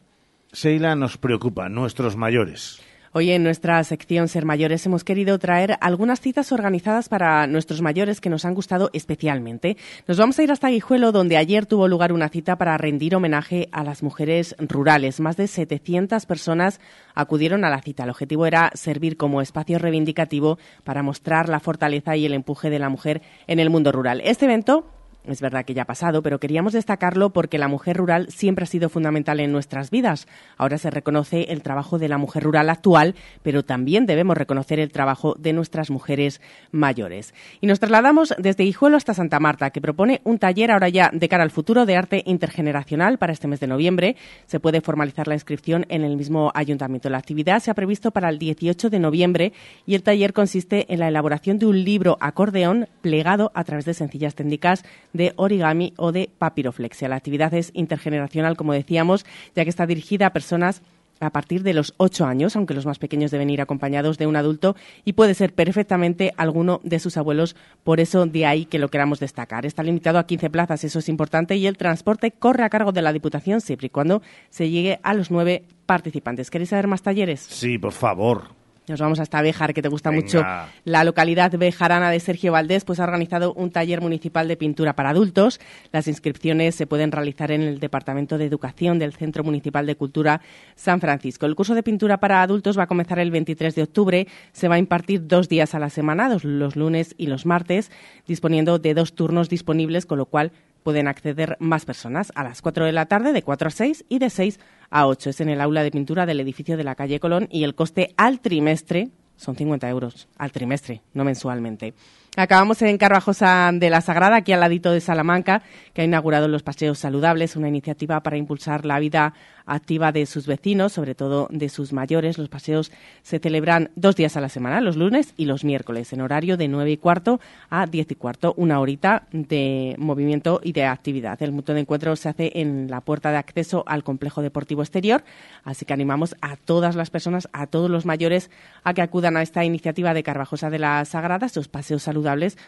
[0.51, 2.83] Seila, nos preocupa, nuestros mayores.
[3.13, 8.21] Hoy en nuestra sección Ser Mayores hemos querido traer algunas citas organizadas para nuestros mayores
[8.21, 9.75] que nos han gustado especialmente.
[10.07, 13.67] Nos vamos a ir hasta Guijuelo, donde ayer tuvo lugar una cita para rendir homenaje
[13.73, 15.19] a las mujeres rurales.
[15.19, 16.79] Más de 700 personas
[17.13, 18.05] acudieron a la cita.
[18.05, 22.79] El objetivo era servir como espacio reivindicativo para mostrar la fortaleza y el empuje de
[22.79, 24.21] la mujer en el mundo rural.
[24.23, 24.85] Este evento
[25.27, 28.67] es verdad que ya ha pasado, pero queríamos destacarlo porque la mujer rural siempre ha
[28.67, 30.27] sido fundamental en nuestras vidas.
[30.57, 34.91] Ahora se reconoce el trabajo de la mujer rural actual, pero también debemos reconocer el
[34.91, 36.41] trabajo de nuestras mujeres
[36.71, 37.33] mayores.
[37.61, 41.29] Y nos trasladamos desde Hijuelo hasta Santa Marta, que propone un taller ahora ya de
[41.29, 44.15] cara al futuro de arte intergeneracional para este mes de noviembre.
[44.47, 47.09] Se puede formalizar la inscripción en el mismo ayuntamiento.
[47.09, 49.53] La actividad se ha previsto para el 18 de noviembre
[49.85, 53.93] y el taller consiste en la elaboración de un libro acordeón plegado a través de
[53.93, 54.83] sencillas técnicas
[55.13, 57.09] de origami o de papiroflexia.
[57.09, 60.81] La actividad es intergeneracional, como decíamos, ya que está dirigida a personas
[61.21, 64.35] a partir de los ocho años, aunque los más pequeños deben ir acompañados de un
[64.35, 68.89] adulto y puede ser perfectamente alguno de sus abuelos, por eso de ahí que lo
[68.89, 69.65] queramos destacar.
[69.65, 73.01] Está limitado a 15 plazas, eso es importante, y el transporte corre a cargo de
[73.01, 76.49] la Diputación siempre y cuando se llegue a los nueve participantes.
[76.49, 77.41] ¿Queréis saber más talleres?
[77.41, 78.60] Sí, por favor.
[78.91, 80.21] Nos vamos hasta Béjar, que te gusta Venga.
[80.21, 80.45] mucho.
[80.83, 85.09] La localidad bejarana de Sergio Valdés pues ha organizado un taller municipal de pintura para
[85.11, 85.59] adultos.
[85.93, 90.41] Las inscripciones se pueden realizar en el Departamento de Educación del Centro Municipal de Cultura
[90.75, 91.45] San Francisco.
[91.45, 94.27] El curso de pintura para adultos va a comenzar el 23 de octubre.
[94.51, 97.91] Se va a impartir dos días a la semana, los, los lunes y los martes,
[98.27, 100.51] disponiendo de dos turnos disponibles, con lo cual
[100.83, 104.19] pueden acceder más personas a las 4 de la tarde, de 4 a 6 y
[104.19, 105.29] de 6 a 8.
[105.29, 108.13] Es en el aula de pintura del edificio de la calle Colón y el coste
[108.17, 111.95] al trimestre son 50 euros al trimestre, no mensualmente.
[112.37, 115.63] Acabamos en Carvajosa de la Sagrada, aquí al ladito de Salamanca,
[115.93, 119.33] que ha inaugurado los Paseos Saludables, una iniciativa para impulsar la vida
[119.65, 122.37] activa de sus vecinos, sobre todo de sus mayores.
[122.37, 126.21] Los paseos se celebran dos días a la semana, los lunes y los miércoles, en
[126.21, 130.85] horario de 9 y cuarto a 10 y cuarto, una horita de movimiento y de
[130.85, 131.41] actividad.
[131.43, 135.23] El punto de encuentro se hace en la puerta de acceso al complejo deportivo exterior,
[135.63, 138.49] así que animamos a todas las personas, a todos los mayores,
[138.83, 142.20] a que acudan a esta iniciativa de Carvajosa de la Sagrada, estos paseos saludables,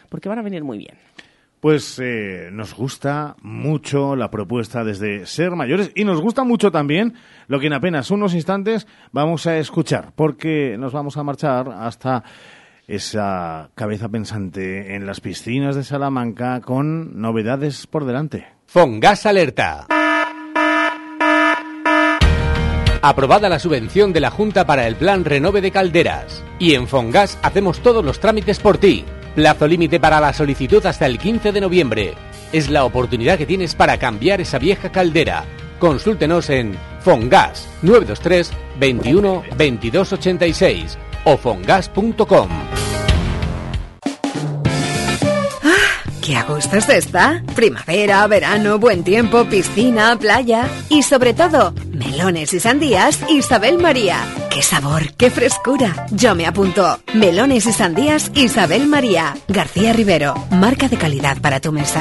[0.08, 0.96] porque van a venir muy bien.
[1.60, 7.14] Pues eh, nos gusta mucho la propuesta desde Ser Mayores y nos gusta mucho también
[7.48, 12.22] lo que en apenas unos instantes vamos a escuchar, porque nos vamos a marchar hasta
[12.86, 18.46] esa cabeza pensante en las piscinas de Salamanca con novedades por delante.
[18.66, 19.86] Fongas Alerta.
[23.00, 26.42] Aprobada la subvención de la Junta para el Plan Renove de Calderas.
[26.58, 29.04] Y en Fongas hacemos todos los trámites por ti.
[29.34, 32.14] Plazo límite para la solicitud hasta el 15 de noviembre.
[32.52, 35.44] Es la oportunidad que tienes para cambiar esa vieja caldera.
[35.80, 42.83] Consúltenos en Fongas 923 21 22 86 o fongas.com.
[46.24, 47.42] ¡Qué a gusto se está!
[47.54, 54.16] Primavera, verano, buen tiempo, piscina, playa y sobre todo, melones y sandías Isabel María.
[54.48, 56.06] ¡Qué sabor, qué frescura!
[56.12, 56.98] Yo me apunto.
[57.12, 59.36] Melones y sandías Isabel María.
[59.48, 62.00] García Rivero, marca de calidad para tu mesa.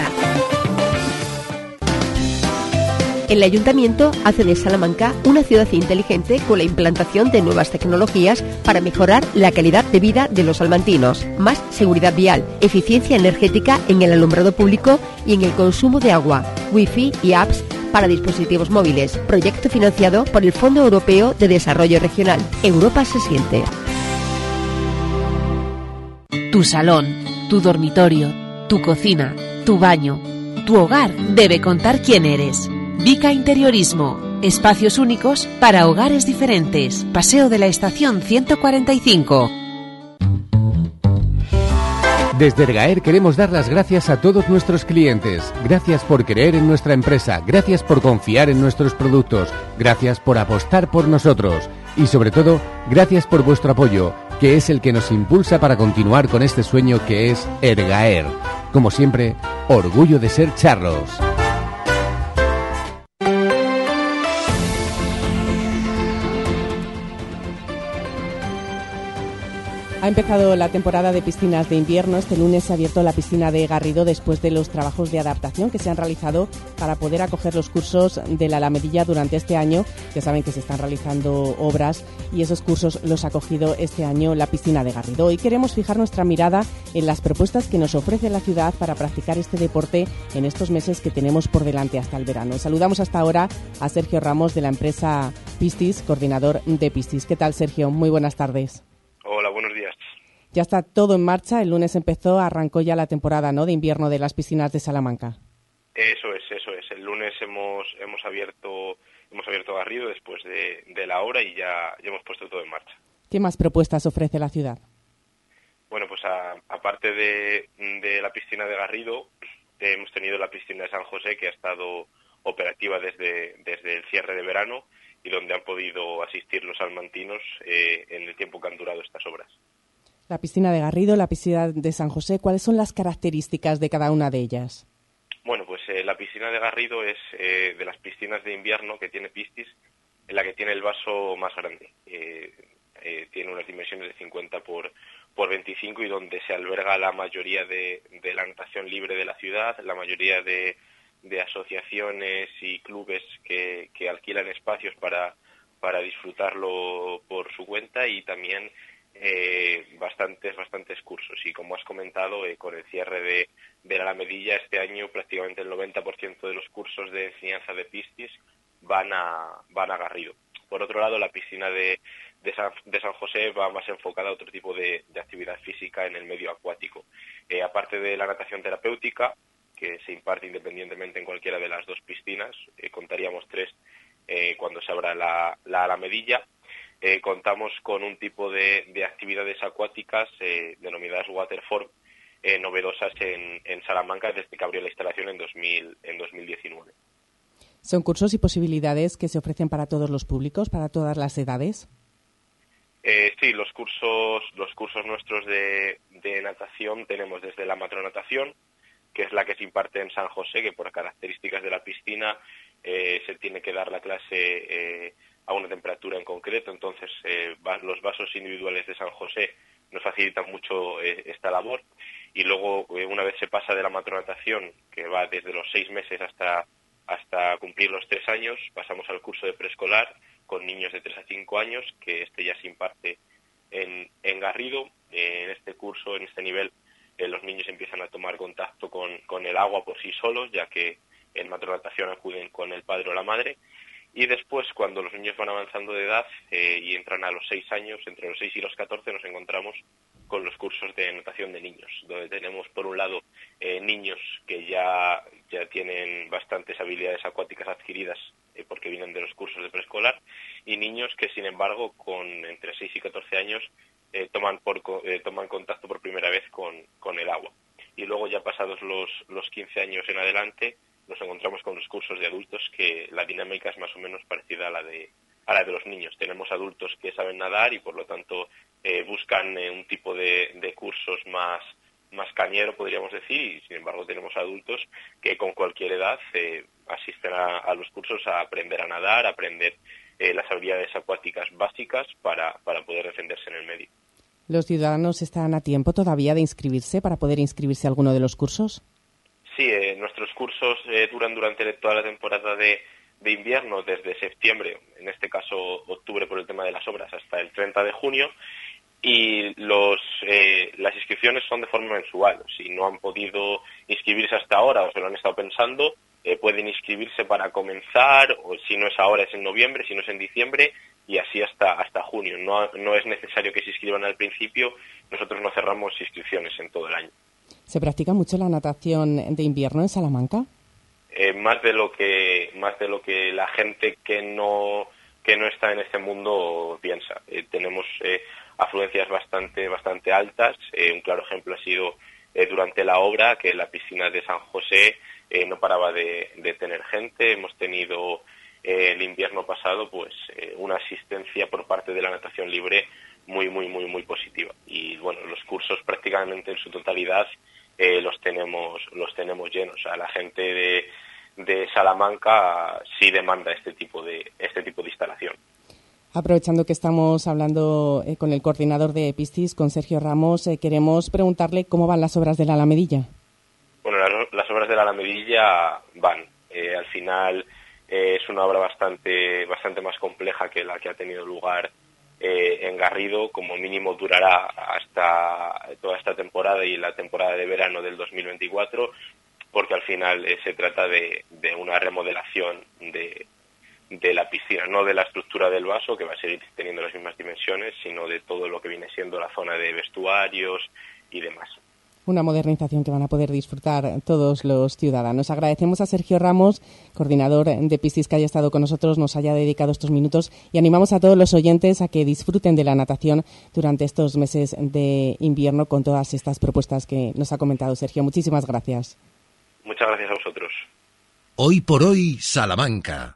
[3.30, 8.82] El Ayuntamiento hace de Salamanca una ciudad inteligente con la implantación de nuevas tecnologías para
[8.82, 14.12] mejorar la calidad de vida de los salmantinos, más seguridad vial, eficiencia energética en el
[14.12, 19.70] alumbrado público y en el consumo de agua, wifi y apps para dispositivos móviles, proyecto
[19.70, 22.40] financiado por el Fondo Europeo de Desarrollo Regional.
[22.62, 23.64] Europa se siente.
[26.52, 28.34] Tu salón, tu dormitorio,
[28.68, 29.36] tu cocina,
[29.66, 30.22] tu baño,
[30.66, 32.70] tu hogar debe contar quién eres.
[33.00, 34.20] Vica Interiorismo.
[34.42, 37.06] Espacios únicos para hogares diferentes.
[37.12, 39.52] Paseo de la Estación 145.
[42.38, 45.54] Desde Ergaer queremos dar las gracias a todos nuestros clientes.
[45.64, 50.90] Gracias por creer en nuestra empresa, gracias por confiar en nuestros productos, gracias por apostar
[50.90, 52.60] por nosotros y sobre todo,
[52.90, 57.06] gracias por vuestro apoyo, que es el que nos impulsa para continuar con este sueño
[57.06, 58.26] que es Ergaer.
[58.72, 59.36] Como siempre,
[59.68, 61.10] orgullo de ser charros.
[70.04, 72.18] Ha empezado la temporada de piscinas de invierno.
[72.18, 75.70] Este lunes se ha abierto la piscina de Garrido después de los trabajos de adaptación
[75.70, 79.86] que se han realizado para poder acoger los cursos de la Alamedilla durante este año.
[80.14, 82.04] Ya saben que se están realizando obras
[82.34, 85.28] y esos cursos los ha acogido este año la piscina de Garrido.
[85.28, 89.38] Hoy queremos fijar nuestra mirada en las propuestas que nos ofrece la ciudad para practicar
[89.38, 92.58] este deporte en estos meses que tenemos por delante hasta el verano.
[92.58, 93.48] Saludamos hasta ahora
[93.80, 97.26] a Sergio Ramos de la empresa Pistis, coordinador de Pistis.
[97.26, 97.90] ¿Qué tal, Sergio?
[97.90, 98.84] Muy buenas tardes.
[99.24, 99.96] Hola, buenos días.
[100.52, 101.62] Ya está todo en marcha.
[101.62, 103.66] El lunes empezó, arrancó ya la temporada ¿no?
[103.66, 105.38] de invierno de las piscinas de Salamanca.
[105.96, 106.90] Eso es, eso es.
[106.92, 108.98] El lunes hemos, hemos abierto
[109.32, 112.70] hemos abierto Garrido después de, de la hora y ya, ya, hemos puesto todo en
[112.70, 112.94] marcha.
[113.32, 114.78] ¿Qué más propuestas ofrece la ciudad?
[115.90, 116.22] Bueno, pues
[116.68, 119.30] aparte de, de, la piscina de Garrido,
[119.80, 122.08] hemos tenido la piscina de San José que ha estado
[122.44, 124.86] operativa desde, desde el cierre de verano
[125.24, 129.26] y donde han podido asistir los salmantinos eh, en el tiempo que han durado estas
[129.26, 129.48] obras.
[130.30, 134.12] La piscina de Garrido, la piscina de San José, ¿cuáles son las características de cada
[134.12, 134.88] una de ellas?
[135.44, 139.10] Bueno, pues eh, la piscina de Garrido es eh, de las piscinas de invierno que
[139.10, 139.68] tiene Pistis,
[140.28, 141.90] en la que tiene el vaso más grande.
[142.06, 142.54] Eh,
[143.32, 144.90] tiene unas dimensiones de 50 por,
[145.36, 149.36] por 25 y donde se alberga la mayoría de, de la natación libre de la
[149.36, 150.78] ciudad, la mayoría de,
[151.24, 155.36] de asociaciones y clubes que, que alquilan espacios para,
[155.80, 158.72] para disfrutarlo por su cuenta y también
[159.16, 161.38] eh, bastantes, bastantes cursos.
[161.46, 163.22] Y como has comentado, eh, con el cierre
[163.84, 168.32] de, la Alamedilla, este año prácticamente el 90% de los cursos de enseñanza de Pistis
[168.82, 170.34] van a, van a Garrido.
[170.68, 172.00] Por otro lado, la piscina de,
[172.42, 176.06] de, San, de San José va más enfocada a otro tipo de, de actividad física
[176.08, 177.06] en el medio acuático.
[177.48, 179.36] Eh, aparte de la natación terapéutica,
[179.84, 183.70] que se imparte independientemente en cualquiera de las dos piscinas, eh, contaríamos tres
[184.28, 186.42] eh, cuando se abra la, la Alamedilla,
[187.02, 191.90] eh, contamos con un tipo de, de actividades acuáticas eh, denominadas waterform
[192.60, 196.92] novedosas en, en, Salamanca desde que abrió la instalación en, 2000, en 2019.
[197.80, 201.88] ¿Son cursos y posibilidades que se ofrecen para todos los públicos, para todas las edades?
[203.02, 208.54] Eh, sí, los cursos, los cursos nuestros de, de, natación tenemos desde la matronatación,
[209.14, 212.38] que es la que se imparte en San José, que por características de la piscina
[212.84, 215.14] eh, se tiene que dar la clase eh,
[215.46, 219.56] a una temperatura en concreto, entonces eh, los vasos individuales de San José
[219.92, 221.82] nos facilitan mucho eh, esta labor
[222.34, 225.90] y luego eh, una vez se pasa de la matronatación, que va desde los seis
[225.92, 226.66] meses hasta,
[227.08, 230.16] hasta cumplir los tres años, pasamos al curso de preescolar
[230.46, 233.20] con niños de tres a cinco años, que este ya se imparte
[233.70, 234.90] en, en Garrido.
[235.12, 236.72] en este curso, en este nivel,
[237.18, 240.98] los niños empiezan a tomar contacto con, con el agua por sí solos, ya que
[241.34, 243.58] en matronatación acuden con el padre o la madre.
[244.16, 247.72] Y después, cuando los niños van avanzando de edad eh, y entran a los 6
[247.72, 249.76] años, entre los 6 y los 14, nos encontramos
[250.28, 253.24] con los cursos de natación de niños, donde tenemos, por un lado,
[253.60, 258.20] eh, niños que ya, ya tienen bastantes habilidades acuáticas adquiridas
[258.54, 260.22] eh, porque vienen de los cursos de preescolar,
[260.64, 263.64] y niños que, sin embargo, con entre 6 y 14 años,
[264.32, 264.82] toman, por,
[265.24, 267.52] toman contacto por primera vez con, con el agua.
[267.96, 270.78] Y luego, ya pasados los, los 15 años en adelante,
[271.08, 274.68] nos encontramos con los cursos de adultos que la dinámica es más o menos parecida
[274.68, 275.10] a la de
[275.46, 276.16] a la de los niños.
[276.18, 278.48] Tenemos adultos que saben nadar y por lo tanto
[278.84, 281.62] eh, buscan eh, un tipo de, cursos más
[282.12, 284.80] más cañero, podríamos decir, y sin embargo tenemos adultos
[285.20, 289.76] que con cualquier edad eh, asisten a, los cursos a aprender a nadar, a aprender
[290.20, 293.88] las habilidades acuáticas básicas para, para poder defenderse en el medio.
[294.48, 298.36] ¿Los ciudadanos están a tiempo todavía de inscribirse para poder inscribirse a alguno de los
[298.36, 298.84] cursos?
[299.56, 302.82] Sí, eh, nuestros cursos eh, duran durante toda la temporada de,
[303.26, 307.52] invierno, desde septiembre, en este caso octubre por el tema de las obras, hasta el
[307.52, 308.30] 30 de junio.
[309.02, 312.44] Y los, eh, las inscripciones son de forma mensual.
[312.58, 315.94] Si no han podido inscribirse hasta ahora o se lo han estado pensando,
[316.40, 320.10] pueden inscribirse para comenzar, o si no es ahora es en noviembre, si no es
[320.10, 320.74] en diciembre,
[321.08, 322.38] y así hasta, hasta junio.
[322.38, 324.74] No, no es necesario que se inscriban al principio,
[325.12, 327.10] nosotros no cerramos inscripciones en todo el año.
[327.66, 330.46] ¿Se practica mucho la natación de invierno en Salamanca?
[331.16, 334.88] Eh, más de lo que más de lo que la gente que no
[335.24, 337.22] que no está en este mundo piensa.
[337.28, 338.22] Eh, tenemos eh,
[338.58, 340.58] afluencias bastante bastante altas.
[340.94, 341.96] un claro ejemplo ha sido
[342.50, 344.98] durante la obra que la piscina de San José
[345.48, 347.34] no paraba de, tener gente.
[347.34, 348.24] Hemos tenido
[348.64, 350.14] el invierno pasado pues
[350.58, 352.88] una asistencia por parte de la natación libre
[353.28, 357.28] muy muy muy muy positiva y bueno los cursos prácticamente en su totalidad
[357.78, 359.84] eh, los tenemos los tenemos llenos.
[359.86, 360.90] O la gente de,
[361.38, 365.36] de Salamanca sí demanda este tipo de este tipo de instalación.
[366.14, 371.10] Aprovechando que estamos hablando eh, con el coordinador de Pistis, con Sergio Ramos, eh, queremos
[371.10, 373.08] preguntarle cómo van las obras de la Alamedilla.
[373.84, 373.98] Bueno,
[374.32, 376.26] las, obras de la Alamedilla van.
[376.78, 377.46] al final
[377.88, 381.70] es una obra bastante bastante más compleja que la que ha tenido lugar
[382.26, 387.82] eh, en Garrido como mínimo durará hasta toda esta temporada y la temporada de verano
[387.82, 388.92] del 2024
[389.52, 391.26] porque al final eh, se trata de,
[391.60, 393.28] una remodelación de,
[393.90, 396.94] de la piscina, no de la estructura del vaso, que va a seguir teniendo las
[396.94, 400.62] mismas dimensiones, sino de todo lo que viene siendo la zona de vestuarios
[401.12, 401.50] y demás
[402.06, 405.30] una modernización que van a poder disfrutar todos los ciudadanos.
[405.30, 406.62] Agradecemos a Sergio Ramos,
[406.94, 410.94] coordinador de Piscis, que haya estado con nosotros, nos haya dedicado estos minutos y animamos
[410.94, 413.24] a todos los oyentes a que disfruten de la natación
[413.54, 418.04] durante estos meses de invierno con todas estas propuestas que nos ha comentado Sergio.
[418.04, 418.98] Muchísimas gracias.
[419.64, 420.52] Muchas gracias a vosotros.
[421.36, 423.16] Hoy por hoy, Salamanca.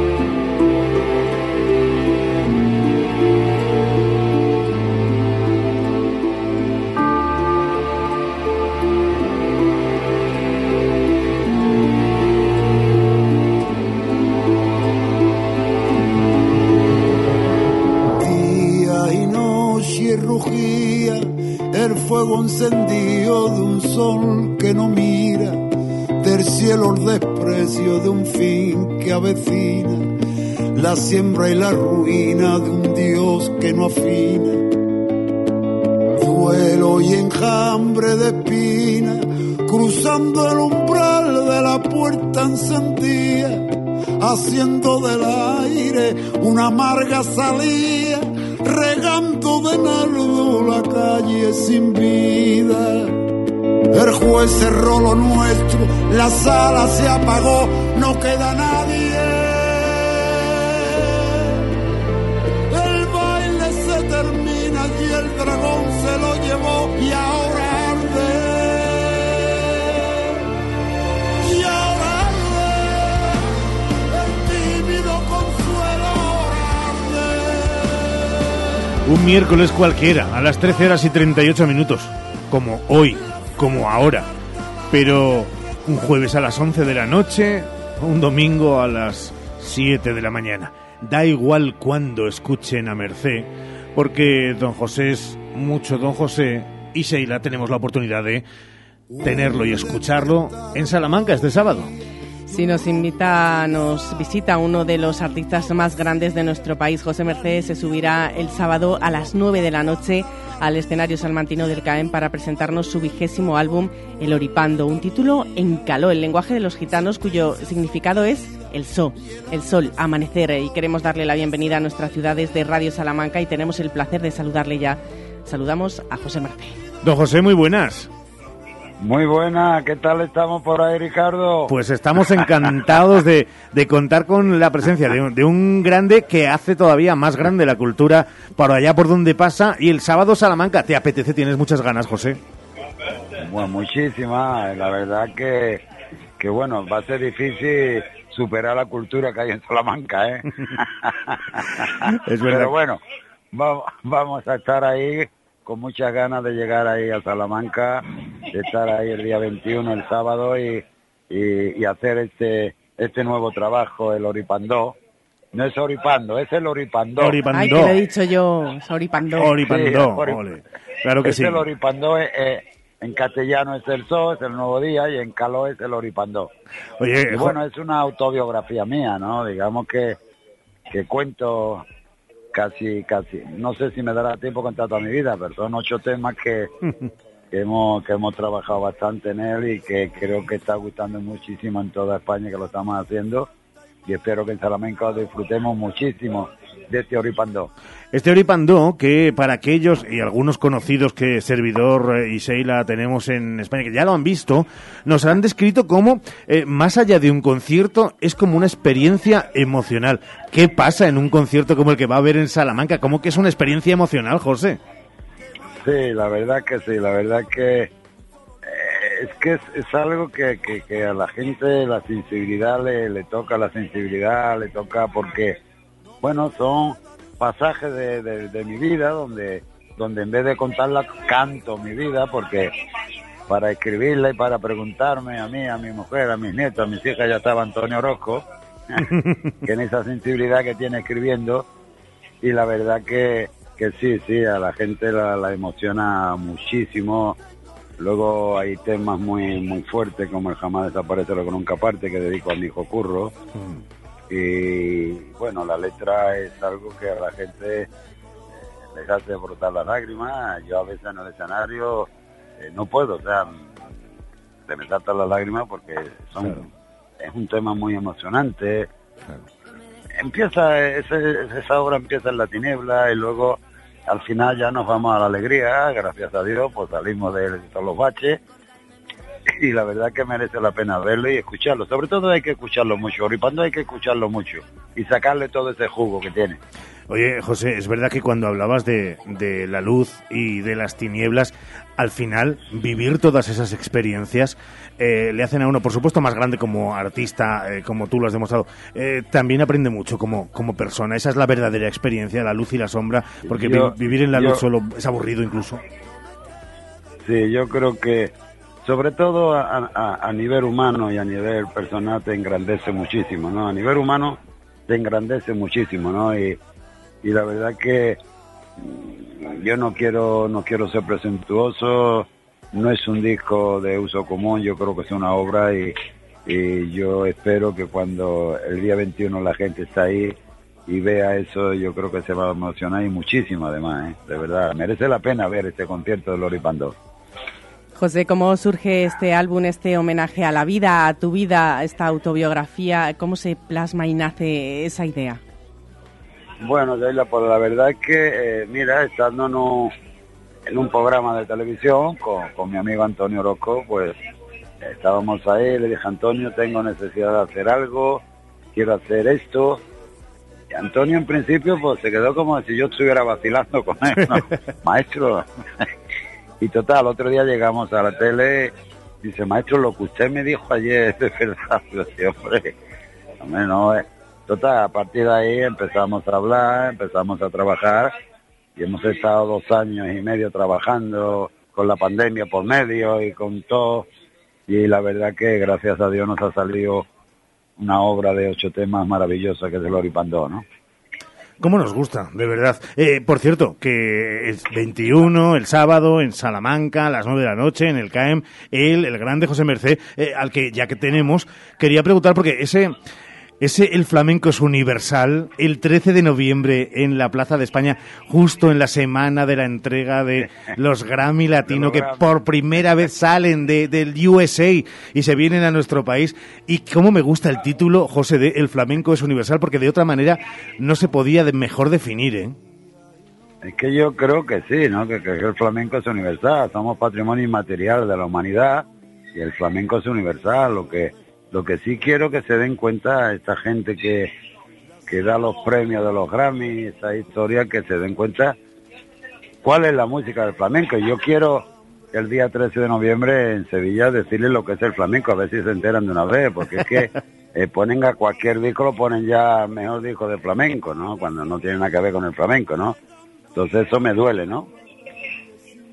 [21.89, 25.51] Fuego encendido de un sol que no mira,
[26.23, 29.97] del cielo el desprecio de un fin que avecina,
[30.75, 34.53] la siembra y la ruina de un Dios que no afina.
[36.23, 39.19] Duelo y enjambre de espina,
[39.67, 43.67] cruzando el umbral de la puerta encendía,
[44.21, 48.19] haciendo del aire una amarga salía,
[48.63, 52.83] regando de nardo la calle sin vida.
[54.03, 55.79] El juez cerró lo nuestro,
[56.13, 57.67] la sala se apagó,
[57.97, 59.11] no queda nadie.
[62.85, 67.50] El baile se termina y el dragón se lo llevó y ahora
[79.11, 81.99] Un miércoles cualquiera, a las 13 horas y 38 minutos,
[82.49, 83.17] como hoy,
[83.57, 84.23] como ahora.
[84.89, 85.45] Pero
[85.85, 87.61] un jueves a las 11 de la noche,
[88.01, 90.71] un domingo a las 7 de la mañana.
[91.01, 93.43] Da igual cuando escuchen a Merced,
[93.95, 96.63] porque don José es mucho don José
[96.93, 98.45] y Sheila tenemos la oportunidad de
[99.25, 101.83] tenerlo y escucharlo en Salamanca este sábado.
[102.51, 107.23] Si nos invita, nos visita uno de los artistas más grandes de nuestro país, José
[107.23, 110.25] Mercedes, se subirá el sábado a las 9 de la noche
[110.59, 113.87] al escenario salmantino del CAEM para presentarnos su vigésimo álbum
[114.19, 118.83] El Oripando, un título en caló, el lenguaje de los gitanos cuyo significado es el
[118.83, 119.13] sol,
[119.51, 123.45] el sol, amanecer y queremos darle la bienvenida a nuestras ciudades de Radio Salamanca y
[123.45, 124.97] tenemos el placer de saludarle ya.
[125.45, 126.75] Saludamos a José Mercedes.
[127.05, 128.09] Don José, muy buenas.
[129.01, 131.65] Muy buena, ¿qué tal estamos por ahí, Ricardo?
[131.67, 136.47] Pues estamos encantados de, de contar con la presencia de un, de un grande que
[136.47, 139.75] hace todavía más grande la cultura por allá por donde pasa.
[139.79, 141.33] Y el sábado Salamanca, ¿te apetece?
[141.33, 142.37] Tienes muchas ganas, José.
[143.51, 144.77] Bueno, muchísimas.
[144.77, 145.81] La verdad que,
[146.37, 150.41] que, bueno, va a ser difícil superar la cultura que hay en Salamanca, ¿eh?
[152.27, 152.59] Es verdad.
[152.59, 152.99] Pero bueno,
[153.59, 155.27] va- vamos a estar ahí
[155.63, 158.03] con muchas ganas de llegar ahí a Salamanca,
[158.53, 160.83] de estar ahí el día 21, el sábado, y,
[161.29, 164.95] y, y hacer este este nuevo trabajo, el Oripandó.
[165.53, 167.23] No es Oripando, es el Oripandó.
[167.23, 169.41] Ay, que lo he dicho yo, Soripandó.
[169.43, 170.63] Oripandó, Sí, ole.
[171.01, 171.43] Claro que es sí.
[171.43, 172.63] el Oripandó, eh, eh,
[173.01, 176.51] en castellano es el sol, es el nuevo día, y en caló es el Oripandó.
[176.99, 179.43] Oye, Y bueno, es una autobiografía mía, ¿no?
[179.45, 180.15] Digamos que,
[180.91, 181.83] que cuento
[182.51, 185.99] casi, casi, no sé si me dará tiempo contar toda mi vida, pero son ocho
[185.99, 186.67] temas que,
[187.51, 191.81] que hemos, que hemos trabajado bastante en él y que creo que está gustando muchísimo
[191.81, 193.49] en toda España que lo estamos haciendo
[194.07, 196.49] y espero que en Salamanca lo disfrutemos muchísimo
[196.91, 197.71] de este Oripandó.
[198.11, 198.31] Este
[198.97, 203.93] que para aquellos y algunos conocidos que Servidor eh, y Sheila tenemos en España, que
[203.93, 204.67] ya lo han visto,
[205.05, 210.19] nos han descrito como, eh, más allá de un concierto, es como una experiencia emocional.
[210.51, 212.99] ¿Qué pasa en un concierto como el que va a haber en Salamanca?
[212.99, 214.79] ¿Cómo que es una experiencia emocional, José?
[215.85, 217.89] Sí, la verdad que sí, la verdad que eh,
[219.23, 223.23] es que es, es algo que, que, que a la gente la sensibilidad le, le
[223.23, 225.57] toca, la sensibilidad le toca porque,
[226.21, 226.93] bueno, son
[227.37, 229.63] pasajes de, de- mi vida donde,
[229.97, 232.69] donde en vez de contarla canto mi vida porque
[233.47, 237.03] para escribirla y para preguntarme a mí, a mi mujer, a mis nietos, a mis
[237.05, 238.43] hijas ya estaba Antonio Orozco,
[239.65, 241.65] que en esa sensibilidad que tiene escribiendo
[242.41, 247.35] y la verdad que, que sí, sí, a la gente la, emociona muchísimo.
[247.97, 252.19] Luego hay temas muy muy fuertes como el Jamás desaparece lo que nunca parte que
[252.19, 253.31] dedico a mi hijo Curro.
[254.31, 257.87] Y bueno, la letra es algo que a la gente eh,
[258.95, 260.63] les hace brotar las lágrimas.
[260.65, 262.07] Yo a veces en el escenario
[262.59, 263.45] eh, no puedo, o sea,
[264.67, 265.95] se me saltan las lágrimas porque
[266.31, 266.71] son,
[267.19, 268.87] es un tema muy emocionante.
[270.19, 273.59] Empieza, ese- esa obra empieza en la tiniebla y luego
[274.07, 277.85] al final ya nos vamos a la alegría, gracias a Dios, pues salimos de todos
[277.85, 278.39] los baches
[279.61, 281.85] y la verdad que merece la pena verlo y escucharlo.
[281.85, 284.57] Sobre todo hay que escucharlo mucho, Oripando hay que escucharlo mucho
[284.95, 286.57] y sacarle todo ese jugo que tiene.
[287.07, 291.53] Oye, José, es verdad que cuando hablabas de, de la luz y de las tinieblas,
[291.97, 294.57] al final vivir todas esas experiencias
[294.97, 298.27] eh, le hacen a uno, por supuesto, más grande como artista, eh, como tú lo
[298.27, 298.65] has demostrado.
[298.95, 301.15] Eh, también aprende mucho como, como persona.
[301.17, 304.31] Esa es la verdadera experiencia, la luz y la sombra, porque Yo- vi- vivir en
[304.31, 305.79] la yo- luz solo es aburrido incluso.
[307.27, 308.31] Sí, yo creo que
[308.85, 313.67] sobre todo a, a- a nivel humano y a nivel personal te engrandece muchísimo, ¿no?
[313.67, 314.37] A nivel humano
[314.87, 316.37] te engrandece muchísimo, ¿no?
[316.37, 316.57] Y,
[317.23, 318.17] y la verdad que
[318.77, 322.25] mm, yo no quiero no quiero ser presuntuoso,
[322.73, 325.93] no es un disco de uso común, yo creo que es una obra y,
[326.45, 330.33] y yo espero que cuando el día 21 la gente está ahí
[330.87, 334.15] y vea eso, yo creo que se va a emocionar y muchísimo además, ¿eh?
[334.27, 336.95] de verdad, merece la pena ver este concierto de Lori Pandó.
[338.01, 343.13] José, ¿cómo surge este álbum, este homenaje a la vida, a tu vida, esta autobiografía?
[343.15, 345.39] ¿Cómo se plasma y nace esa idea?
[346.61, 352.15] Bueno, Yaila, pues la verdad es que, eh, mira, estando en un, programa de televisión
[352.15, 354.15] con, con mi amigo Antonio Orozco, pues
[354.79, 358.23] estábamos ahí, le dije, Antonio, tengo necesidad de hacer algo,
[358.73, 359.79] quiero hacer esto.
[360.71, 364.37] Y Antonio en principio pues se quedó como si yo estuviera vacilando con él, ¿no?
[364.83, 365.45] maestro.
[366.61, 368.71] Y total, otro día llegamos a la tele,
[369.21, 371.81] dice, maestro, lo que usted me dijo ayer es verdad.
[371.91, 372.75] Yo decía, hombre,
[373.41, 374.05] hombre, no, eh".
[374.45, 378.13] Total, a partir de ahí empezamos a hablar, empezamos a trabajar
[378.75, 383.63] y hemos estado dos años y medio trabajando con la pandemia por medio y con
[383.63, 384.07] todo
[384.67, 387.05] y la verdad que gracias a Dios nos ha salido
[387.77, 390.63] una obra de ocho temas maravillosa que es el Oripandó, ¿no?
[391.61, 392.81] ¿Cómo nos gusta, de verdad?
[392.95, 397.55] Eh, por cierto, que es 21, el sábado, en Salamanca, a las 9 de la
[397.55, 401.47] noche, en el CAEM, él, el grande José Merced, eh, al que ya que tenemos,
[401.77, 402.89] quería preguntar, porque ese
[403.61, 408.71] ese El Flamenco es Universal, el 13 de noviembre en la Plaza de España, justo
[408.71, 413.67] en la semana de la entrega de los Grammy Latino, que por primera vez salen
[413.67, 416.35] de, del USA y se vienen a nuestro país.
[416.65, 420.05] Y cómo me gusta el título, José, de El Flamenco es Universal, porque de otra
[420.05, 420.39] manera
[420.79, 422.49] no se podía mejor definir, ¿eh?
[423.63, 425.07] Es que yo creo que sí, ¿no?
[425.07, 428.87] Que, que el flamenco es universal, somos patrimonio inmaterial de la humanidad
[429.35, 431.11] y el flamenco es universal, lo que
[431.51, 434.31] lo que sí quiero que se den cuenta esta gente que,
[435.07, 438.55] que da los premios de los Grammy, esa historia, que se den cuenta
[439.61, 440.97] cuál es la música del flamenco.
[440.97, 441.65] Yo quiero
[442.13, 445.49] el día 13 de noviembre en Sevilla decirles lo que es el flamenco, a ver
[445.49, 447.11] si se enteran de una vez, porque es que
[447.53, 451.17] eh, ponen a cualquier disco, lo ponen ya mejor disco de flamenco, ¿no?
[451.17, 452.95] Cuando no tiene nada que ver con el flamenco, ¿no?
[453.49, 454.69] Entonces eso me duele, ¿no?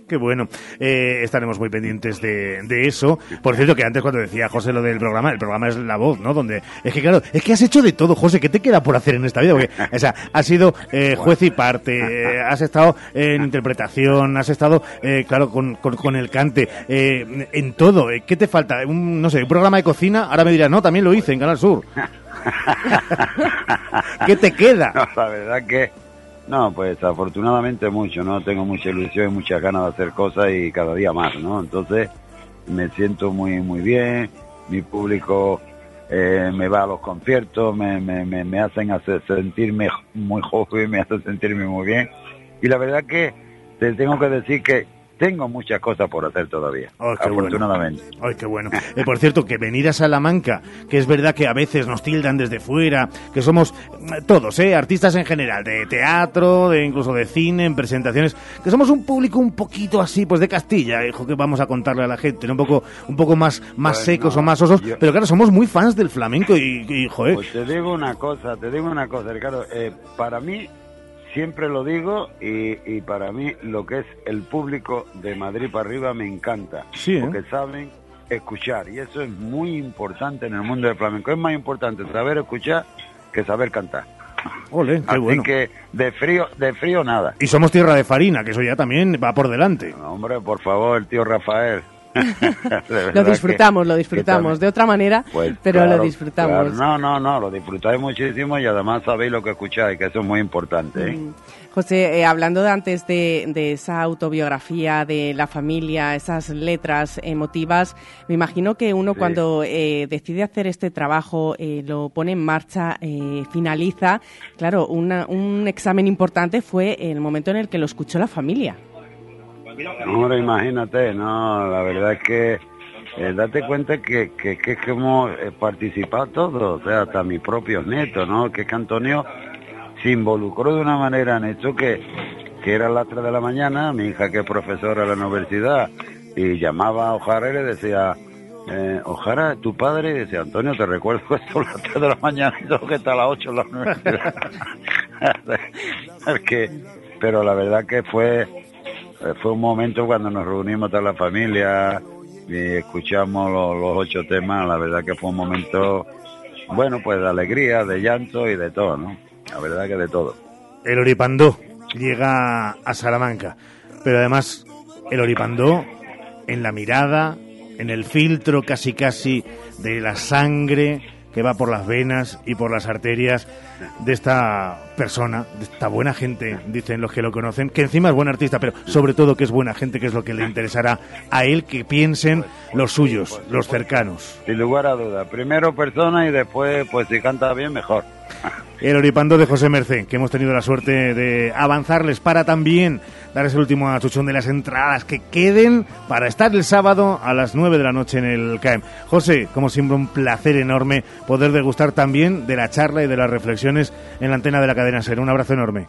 [0.09, 0.49] Qué bueno.
[0.81, 3.19] Eh, estaremos muy pendientes de, eso.
[3.43, 6.19] Por cierto, que antes cuando decía José lo del programa, el programa es la voz,
[6.19, 6.33] ¿no?
[6.33, 8.41] Donde es que claro, es que has hecho de todo, José.
[8.41, 9.53] ¿Qué te queda por hacer en esta vida?
[9.53, 14.49] Porque, o sea, has sido eh, juez y parte, eh, has estado en interpretación, has
[14.49, 14.83] estado,
[15.27, 18.07] claro, con, con, el cante, en todo.
[18.27, 18.79] ¿Qué te falta?
[18.87, 20.25] Un, no sé, un programa de cocina.
[20.25, 21.85] Ahora me dirás, no, también lo hice en Canal Sur.
[24.27, 24.93] ¿Qué te queda?
[25.15, 25.91] la verdad que
[26.49, 28.41] no, pues afortunadamente mucho, ¿no?
[28.41, 31.61] Tengo mucha ilusión y muchas ganas de hacer cosas y cada día más, ¿no?
[31.61, 32.09] Entonces
[32.66, 34.31] me siento muy, muy bien,
[34.69, 35.61] mi público
[36.11, 41.01] eh, me va a los conciertos, me, me, me, hacen hacer sentirme muy joven, me
[41.01, 42.09] hacen sentirme muy bien.
[42.62, 43.35] Y la verdad que
[43.79, 44.87] te tengo que decir que
[45.19, 48.03] tengo muchas cosas por hacer todavía, afortunadamente.
[48.20, 48.70] Ay, qué bueno.
[48.97, 52.36] Eh, por cierto, que venir a Salamanca, que es verdad que a veces nos tildan
[52.36, 54.74] desde fuera, que somos eh, todos, ¿eh?
[54.74, 59.39] artistas en general, de teatro, de incluso de cine, en presentaciones, que somos un público
[59.39, 62.57] un poquito así, pues de Castilla, hijo, que vamos a contarle a la gente, un
[62.57, 65.95] poco un poco más, más pues secos o más osos, pero claro, somos muy fans
[65.95, 67.35] del flamenco y, y joder.
[67.35, 70.69] Pues te digo una cosa, te digo una cosa, Ricardo, eh, para mí
[71.33, 76.15] siempre lo digo y, para mí lo que es el público de Madrid para arriba
[76.15, 76.87] me encanta.
[77.07, 77.21] ¿eh?
[77.21, 77.91] Porque saben
[78.29, 81.31] escuchar y eso es muy importante en el mundo del flamenco.
[81.31, 82.85] Es más importante saber escuchar
[83.33, 84.05] que saber cantar.
[84.71, 87.35] Ole, qué Así que de frío, de frío nada.
[87.41, 89.95] Y somos tierra de farina, que eso ya también va por delante.
[89.95, 91.83] hombre, por favor, el tío Rafael.
[93.15, 94.61] lo disfrutamos, lo disfrutamos.
[94.61, 96.74] De otra manera, pues pero lo disfrutamos.
[96.74, 100.27] No, no, no, lo disfrutáis muchísimo y además sabéis lo que escucháis, que eso es
[100.27, 101.09] muy importante.
[101.09, 101.12] ¿eh?
[101.12, 101.35] Mm.
[101.73, 107.95] José, eh, hablando de antes de, esa autobiografía de la familia, esas letras emotivas,
[108.27, 112.99] me imagino que uno cuando eh, decide hacer este trabajo, lo pone en marcha,
[113.53, 114.20] finaliza,
[114.57, 118.77] claro, un examen importante fue el momento en el que lo escuchó la familia.
[120.07, 122.59] Ahora imagínate, no, la verdad es que
[123.17, 127.41] eh, date cuenta que, que, que, que hemos eh, participado todos, o sea, hasta mis
[127.41, 128.51] propios nietos, ¿no?
[128.51, 129.25] Que que Antonio
[130.03, 132.01] se involucró de una manera en esto que,
[132.63, 135.91] que era las 3 de la mañana, mi hija que es profesora de la universidad,
[136.37, 138.15] y llamaba a Ojara y le decía,
[138.71, 142.19] eh, Ojara, tu padre, y decía, Antonio, te recuerdo esto a las 3 de la
[142.21, 144.35] mañana y todo que está a las 8 en la universidad.
[146.47, 146.71] que,
[147.21, 148.47] pero la verdad que fue
[149.43, 152.01] fue un momento cuando nos reunimos toda la familia
[152.49, 156.07] y escuchamos los, ocho temas, la verdad que fue un momento,
[156.69, 159.16] bueno, pues de alegría, de llanto y de todo, ¿no?
[159.51, 160.35] La verdad que de todo.
[160.85, 161.59] El Oripandó
[161.95, 163.57] llega a Salamanca,
[164.05, 164.65] pero además
[165.11, 165.85] el Oripandó
[166.47, 167.36] en la mirada,
[167.78, 169.45] en el filtro casi casi
[169.78, 171.03] de la sangre,
[171.39, 173.47] que va por las venas y por las arterias
[174.01, 178.15] de esta persona, de esta buena gente, dicen los que lo conocen, que encima es
[178.16, 180.98] buen artista, pero sobre todo que es buena gente, que es lo que le interesará
[181.31, 182.44] a él que piensen
[182.74, 184.40] los suyos, los cercanos.
[184.47, 185.27] Sin lugar a duda.
[185.27, 188.02] Primero persona y después, pues si canta bien, mejor.
[188.81, 193.01] El Oripando de José Mercé, que hemos tenido la suerte de avanzarles para también
[193.35, 197.57] dar ese último achuchón de las entradas que queden para estar el sábado a las
[197.57, 198.83] 9 de la noche en el CAEM.
[199.09, 203.29] José, como siempre, un placer enorme poder degustar también de la charla y de las
[203.29, 205.19] reflexiones en la antena de la cadena SER.
[205.19, 205.89] Un abrazo enorme.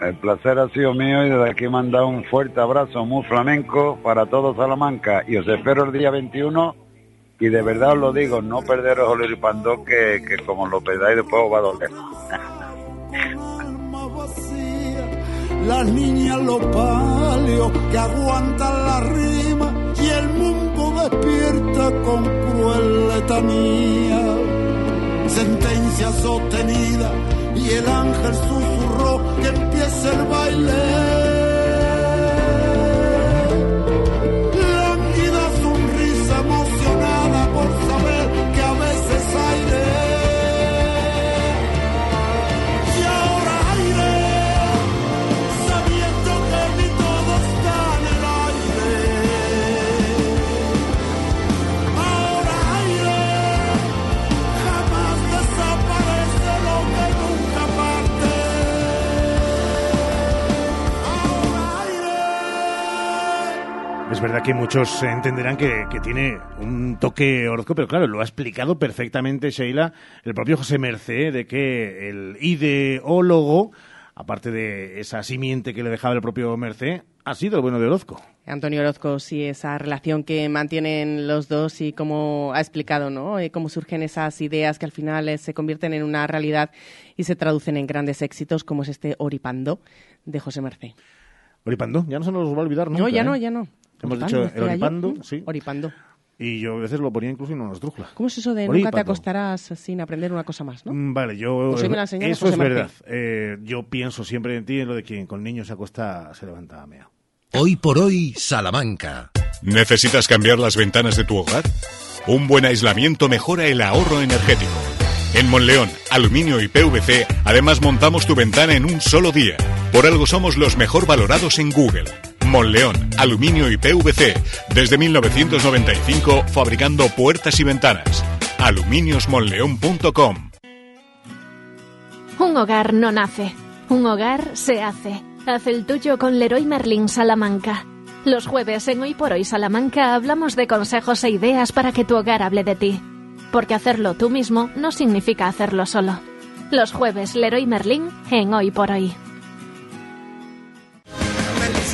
[0.00, 4.26] El placer ha sido mío y desde aquí manda un fuerte abrazo muy flamenco para
[4.26, 6.83] todos Salamanca y os espero el día 21
[7.40, 11.42] y de verdad os lo digo, no perderos Oliripandó que, que como lo perdáis después
[11.44, 11.90] os va a doler.
[15.66, 24.20] Las niñas los palios que aguantan la rima y el mundo despierta con cruel letanía.
[25.28, 27.10] Sentencia sostenida
[27.56, 31.33] y el ángel susurró que empiece el baile.
[64.14, 68.22] Es verdad que muchos entenderán que, que tiene un toque Orozco, pero claro, lo ha
[68.22, 69.92] explicado perfectamente Sheila,
[70.22, 73.72] el propio José Mercé, de que el ideólogo,
[74.14, 77.86] aparte de esa simiente que le dejaba el propio Mercé, ha sido el bueno de
[77.88, 78.22] Orozco.
[78.46, 83.40] Antonio Orozco, sí, esa relación que mantienen los dos y cómo ha explicado, ¿no?
[83.40, 86.70] Eh, cómo surgen esas ideas que al final eh, se convierten en una realidad
[87.16, 89.80] y se traducen en grandes éxitos, como es este Oripando
[90.24, 90.94] de José Mercé.
[91.64, 93.02] Oripando, ya no se nos va a olvidar nunca.
[93.02, 93.24] No, ya ¿eh?
[93.24, 93.66] no, ya no.
[94.04, 94.62] Hemos Oripando, dicho el.
[94.62, 95.42] Oripando, sí.
[95.44, 95.92] Oripando.
[96.38, 98.10] Y yo a veces lo ponía incluso y no nos trujla.
[98.14, 100.92] ¿Cómo es eso de nunca te acostarás sin aprender una cosa más, no?
[100.92, 101.70] Mm, Vale, yo.
[101.72, 102.90] Pues eso José es verdad.
[103.06, 106.46] Eh, yo pienso siempre en ti en lo de quien con niños se acuesta, se
[106.46, 107.08] levanta a mea.
[107.52, 109.30] Hoy por hoy, Salamanca.
[109.62, 111.62] ¿Necesitas cambiar las ventanas de tu hogar?
[112.26, 114.72] Un buen aislamiento mejora el ahorro energético.
[115.34, 119.56] En Monleón, Aluminio y PVC, además montamos tu ventana en un solo día.
[119.92, 122.04] Por algo somos los mejor valorados en Google.
[122.46, 124.34] Monleón, Aluminio y PVC,
[124.74, 128.24] desde 1995 fabricando puertas y ventanas.
[128.58, 130.50] aluminiosmonleón.com
[132.38, 133.54] Un hogar no nace,
[133.88, 135.22] un hogar se hace.
[135.46, 137.84] Haz el tuyo con Leroy Merlin Salamanca.
[138.24, 142.16] Los jueves en Hoy por Hoy Salamanca hablamos de consejos e ideas para que tu
[142.16, 143.00] hogar hable de ti.
[143.52, 146.18] Porque hacerlo tú mismo no significa hacerlo solo.
[146.70, 149.12] Los jueves Leroy Merlin en Hoy por Hoy.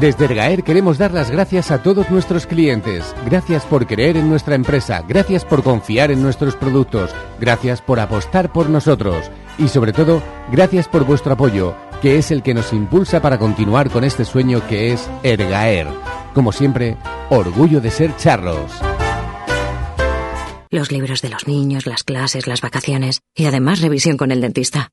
[0.00, 3.12] Desde Ergaer queremos dar las gracias a todos nuestros clientes.
[3.26, 7.10] Gracias por creer en nuestra empresa, gracias por confiar en nuestros productos,
[7.40, 10.22] gracias por apostar por nosotros y sobre todo,
[10.52, 14.64] gracias por vuestro apoyo, que es el que nos impulsa para continuar con este sueño
[14.68, 15.88] que es Ergaer.
[16.32, 16.96] Como siempre,
[17.28, 18.70] orgullo de ser charros.
[20.70, 24.92] Los libros de los niños, las clases, las vacaciones y además revisión con el dentista.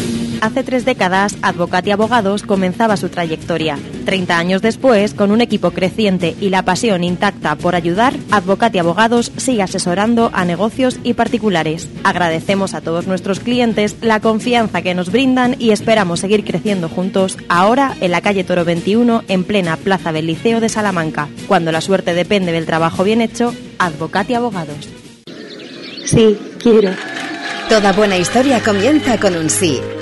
[0.41, 3.77] Hace tres décadas, Advocati Abogados comenzaba su trayectoria.
[4.05, 9.31] Treinta años después, con un equipo creciente y la pasión intacta por ayudar, Advocati Abogados
[9.37, 11.87] sigue asesorando a negocios y particulares.
[12.03, 17.37] Agradecemos a todos nuestros clientes la confianza que nos brindan y esperamos seguir creciendo juntos
[17.47, 21.29] ahora en la calle Toro 21, en plena plaza del Liceo de Salamanca.
[21.47, 24.89] Cuando la suerte depende del trabajo bien hecho, Advocati Abogados.
[26.03, 26.89] Sí, quiero.
[27.69, 29.79] Toda buena historia comienza con un sí.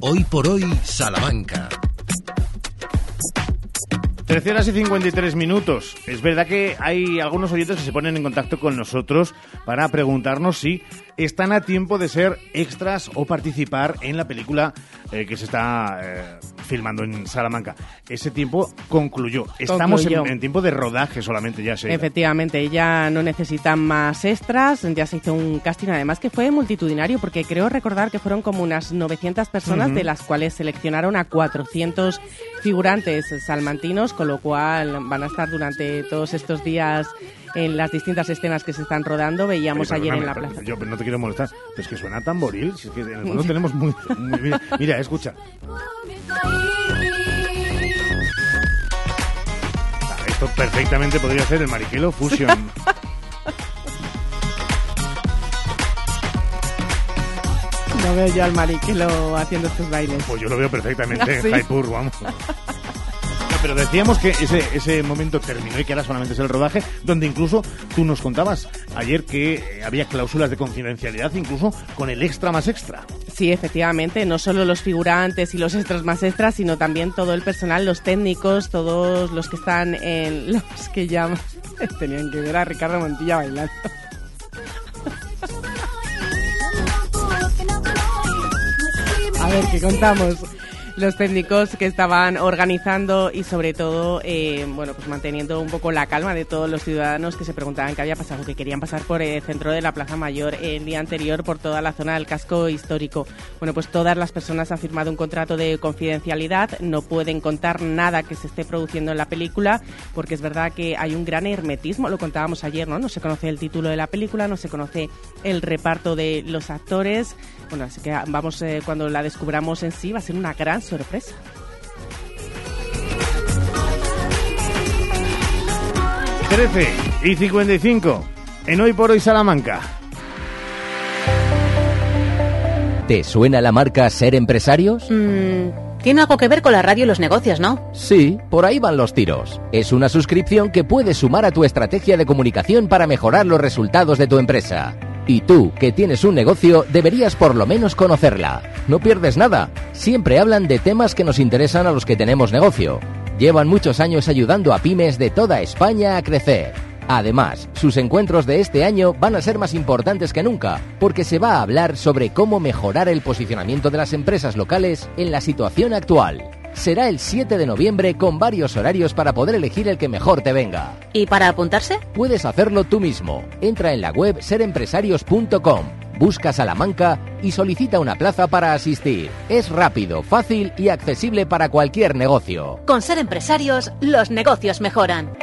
[0.00, 1.68] Hoy por hoy, Salamanca.
[4.26, 5.96] 13 horas y 53 minutos.
[6.06, 9.34] Es verdad que hay algunos oyentes que se ponen en contacto con nosotros
[9.64, 10.82] para preguntarnos si
[11.16, 14.72] están a tiempo de ser extras o participar en la película
[15.10, 16.38] eh, que se está eh,
[16.68, 17.74] filmando en Salamanca.
[18.08, 19.46] Ese tiempo concluyó.
[19.58, 20.32] Estamos en, Concluyó.
[20.32, 25.16] en tiempo de rodaje solamente ya, se Efectivamente, ya no necesitan más extras, ya se
[25.16, 29.48] hizo un casting además que fue multitudinario porque creo recordar que fueron como unas 900
[29.48, 32.20] personas de las cuales seleccionaron a 400
[32.62, 37.08] figurantes salmantinos, con lo cual van a estar durante todos estos días
[37.64, 39.46] en las distintas escenas que se están rodando.
[39.46, 40.62] Veíamos ayer en la plaza.
[40.62, 42.76] Yo no te quiero molestar, pero es que suena tamboril.
[42.76, 45.34] Si es que en el fondo tenemos muy, muy- mira, mira, escucha.
[50.26, 52.70] Esto perfectamente podría ser el Mariquelo Fusion.
[58.04, 60.22] No veo yo al mariquelo haciendo estos bailes.
[60.26, 61.50] Pues yo lo veo perfectamente, ¿Ah, sí?
[61.50, 62.12] Jaipur, vamos.
[63.60, 67.26] Pero decíamos que ese, ese momento terminó y que ahora solamente es el rodaje, donde
[67.26, 67.62] incluso
[67.94, 72.68] tú nos contabas ayer que eh, había cláusulas de confidencialidad, incluso con el extra más
[72.68, 73.04] extra.
[73.32, 77.42] Sí, efectivamente, no solo los figurantes y los extras más extras, sino también todo el
[77.42, 80.62] personal, los técnicos, todos los que están en los
[80.94, 81.38] que llaman.
[81.98, 83.72] Tenían que ver a Ricardo Montilla bailando.
[89.40, 90.36] A ver, ¿qué contamos?
[90.98, 96.06] Los técnicos que estaban organizando y sobre todo, eh, bueno, pues manteniendo un poco la
[96.06, 99.22] calma de todos los ciudadanos que se preguntaban qué había pasado, que querían pasar por
[99.22, 102.68] el centro de la Plaza Mayor el día anterior por toda la zona del casco
[102.68, 103.28] histórico.
[103.60, 108.24] Bueno, pues todas las personas han firmado un contrato de confidencialidad, no pueden contar nada
[108.24, 109.80] que se esté produciendo en la película,
[110.16, 112.98] porque es verdad que hay un gran hermetismo, lo contábamos ayer, ¿no?
[112.98, 115.10] No se conoce el título de la película, no se conoce
[115.44, 117.36] el reparto de los actores.
[117.70, 120.80] Bueno, así que vamos, eh, cuando la descubramos en sí, va a ser una gran
[120.80, 121.34] sorpresa.
[126.48, 126.88] Trece
[127.22, 128.24] y 55
[128.66, 129.80] en Hoy por Hoy Salamanca.
[133.06, 135.10] ¿Te suena la marca Ser Empresarios?
[135.10, 137.90] Mm, tiene algo que ver con la radio y los negocios, ¿no?
[137.92, 139.60] Sí, por ahí van los tiros.
[139.72, 144.18] Es una suscripción que puedes sumar a tu estrategia de comunicación para mejorar los resultados
[144.18, 144.94] de tu empresa.
[145.28, 148.62] Y tú, que tienes un negocio, deberías por lo menos conocerla.
[148.88, 149.68] No pierdes nada.
[149.92, 152.98] Siempre hablan de temas que nos interesan a los que tenemos negocio.
[153.38, 156.72] Llevan muchos años ayudando a pymes de toda España a crecer.
[157.08, 161.38] Además, sus encuentros de este año van a ser más importantes que nunca, porque se
[161.38, 165.92] va a hablar sobre cómo mejorar el posicionamiento de las empresas locales en la situación
[165.92, 166.57] actual.
[166.78, 170.52] Será el 7 de noviembre con varios horarios para poder elegir el que mejor te
[170.52, 170.94] venga.
[171.12, 171.98] ¿Y para apuntarse?
[172.14, 173.42] Puedes hacerlo tú mismo.
[173.60, 175.86] Entra en la web serempresarios.com,
[176.20, 179.28] busca Salamanca y solicita una plaza para asistir.
[179.48, 182.78] Es rápido, fácil y accesible para cualquier negocio.
[182.86, 185.36] Con ser empresarios, los negocios mejoran.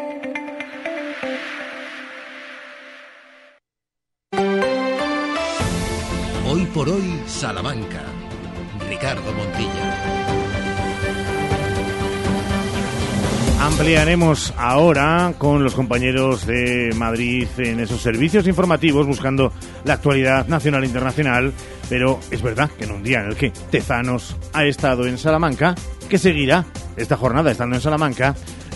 [6.49, 8.03] Hoy por hoy, Salamanca.
[8.88, 9.85] Ricardo Montilla.
[13.65, 19.51] Ampliaremos ahora con los compañeros de Madrid en esos servicios informativos buscando
[19.83, 21.51] la actualidad nacional e internacional,
[21.89, 25.73] pero es verdad que en un día en el que Tezanos ha estado en Salamanca,
[26.07, 26.63] que seguirá
[26.95, 28.35] esta jornada estando en Salamanca,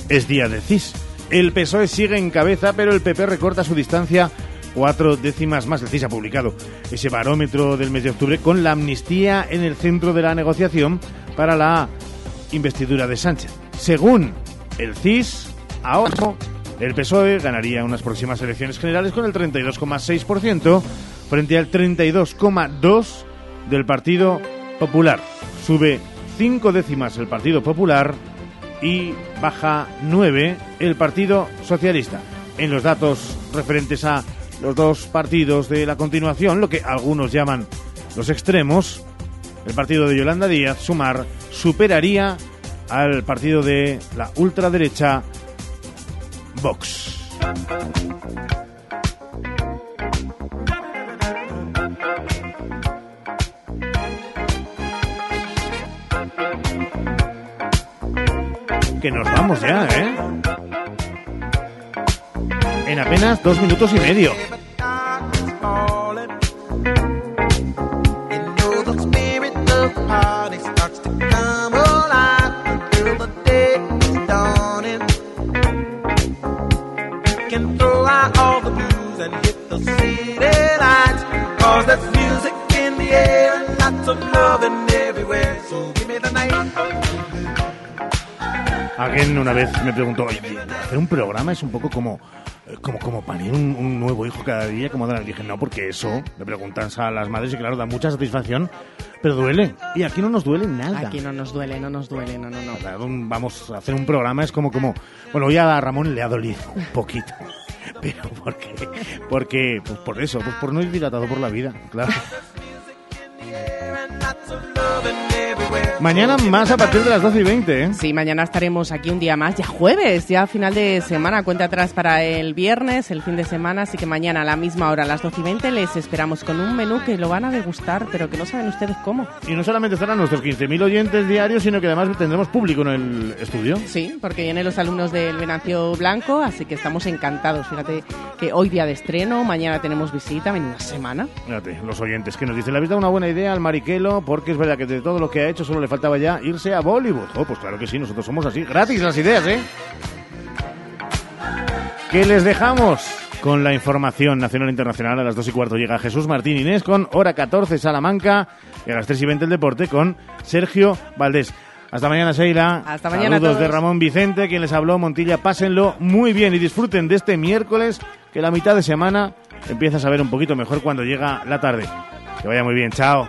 [0.10, 0.94] es día de CIS.
[1.30, 4.32] El PSOE sigue en cabeza, pero el PP recorta su distancia
[4.74, 5.84] cuatro décimas más.
[5.84, 6.56] El CIS ha publicado
[6.90, 11.00] ese barómetro del mes de octubre con la amnistía en el centro de la negociación
[11.38, 11.88] para la
[12.52, 13.52] investidura de Sánchez.
[13.78, 14.34] Según
[14.80, 15.48] el CIS,
[15.84, 16.36] ahora
[16.80, 20.82] el PSOE ganaría unas próximas elecciones generales con el 32,6%
[21.30, 23.06] frente al 32,2%
[23.70, 24.42] del Partido
[24.80, 25.20] Popular.
[25.66, 26.00] Sube
[26.38, 28.16] cinco décimas el Partido Popular
[28.82, 32.22] y baja nueve el Partido Socialista.
[32.58, 34.24] En los datos referentes a
[34.62, 37.68] los dos partidos de la continuación, lo que algunos llaman
[38.16, 39.04] los extremos,
[39.66, 42.38] el partido de Yolanda Díaz, Sumar, superaría
[42.90, 45.24] al partido de la ultraderecha
[46.62, 47.18] Vox.
[59.02, 60.16] Que nos vamos ya, ¿eh?
[62.88, 64.59] En apenas dos minutos y medio.
[89.10, 90.40] Alguien una vez me preguntó, "Oye,
[90.84, 92.20] hacer un programa es un poco como
[92.70, 95.26] eh, como, como parir un, un nuevo hijo cada día, como dan.
[95.26, 98.70] Dije, no, porque eso, le preguntan a las madres y claro, da mucha satisfacción,
[99.22, 99.76] pero duele.
[99.96, 101.00] Y aquí no nos duele nada.
[101.00, 103.28] Aquí no nos duele, no nos duele, no, no, no.
[103.28, 104.94] Vamos a hacer un programa, es como, como,
[105.32, 107.34] bueno, hoy a Ramón le ha dolido un poquito.
[108.02, 108.76] Pero ¿por qué?
[109.30, 112.14] Porque, pues por eso, pues por no ir dilatado por la vida, claro.
[116.02, 117.94] Mañana más a partir de las 12 y 20, ¿eh?
[117.94, 121.92] Sí, mañana estaremos aquí un día más, ya jueves, ya final de semana, cuenta atrás
[121.92, 125.06] para el viernes, el fin de semana, así que mañana a la misma hora, a
[125.06, 128.30] las 12 y 20, les esperamos con un menú que lo van a degustar, pero
[128.30, 129.28] que no saben ustedes cómo.
[129.46, 133.36] Y no solamente estarán nuestros 15.000 oyentes diarios, sino que además tendremos público en el
[133.38, 133.76] estudio.
[133.86, 137.68] Sí, porque vienen los alumnos del Venancio Blanco, así que estamos encantados.
[137.68, 138.06] Fíjate
[138.40, 141.28] que hoy día de estreno, mañana tenemos visita, en una semana.
[141.46, 144.52] Fíjate, los oyentes que nos dicen, le habéis dado una buena idea al Mariquelo, porque
[144.52, 146.80] es verdad que de todo lo que ha hecho solo le faltaba ya irse a
[146.80, 147.28] Bollywood.
[147.36, 148.64] Oh, pues claro que sí, nosotros somos así.
[148.64, 149.60] Gratis las ideas, ¿eh?
[152.12, 153.06] Que les dejamos
[153.42, 155.20] con la información nacional e internacional.
[155.20, 158.48] A las 2 y cuarto llega Jesús Martín Inés con hora 14 Salamanca.
[158.86, 161.54] Y a las 3 y 20 el deporte con Sergio Valdés.
[161.92, 162.84] Hasta mañana, Sheila.
[162.86, 163.62] Hasta mañana a Saludos todos.
[163.62, 165.38] de Ramón Vicente, quien les habló, Montilla.
[165.38, 168.00] Pásenlo muy bien y disfruten de este miércoles,
[168.32, 169.34] que la mitad de semana
[169.70, 171.86] empieza a saber un poquito mejor cuando llega la tarde.
[172.42, 173.28] Que vaya muy bien, chao.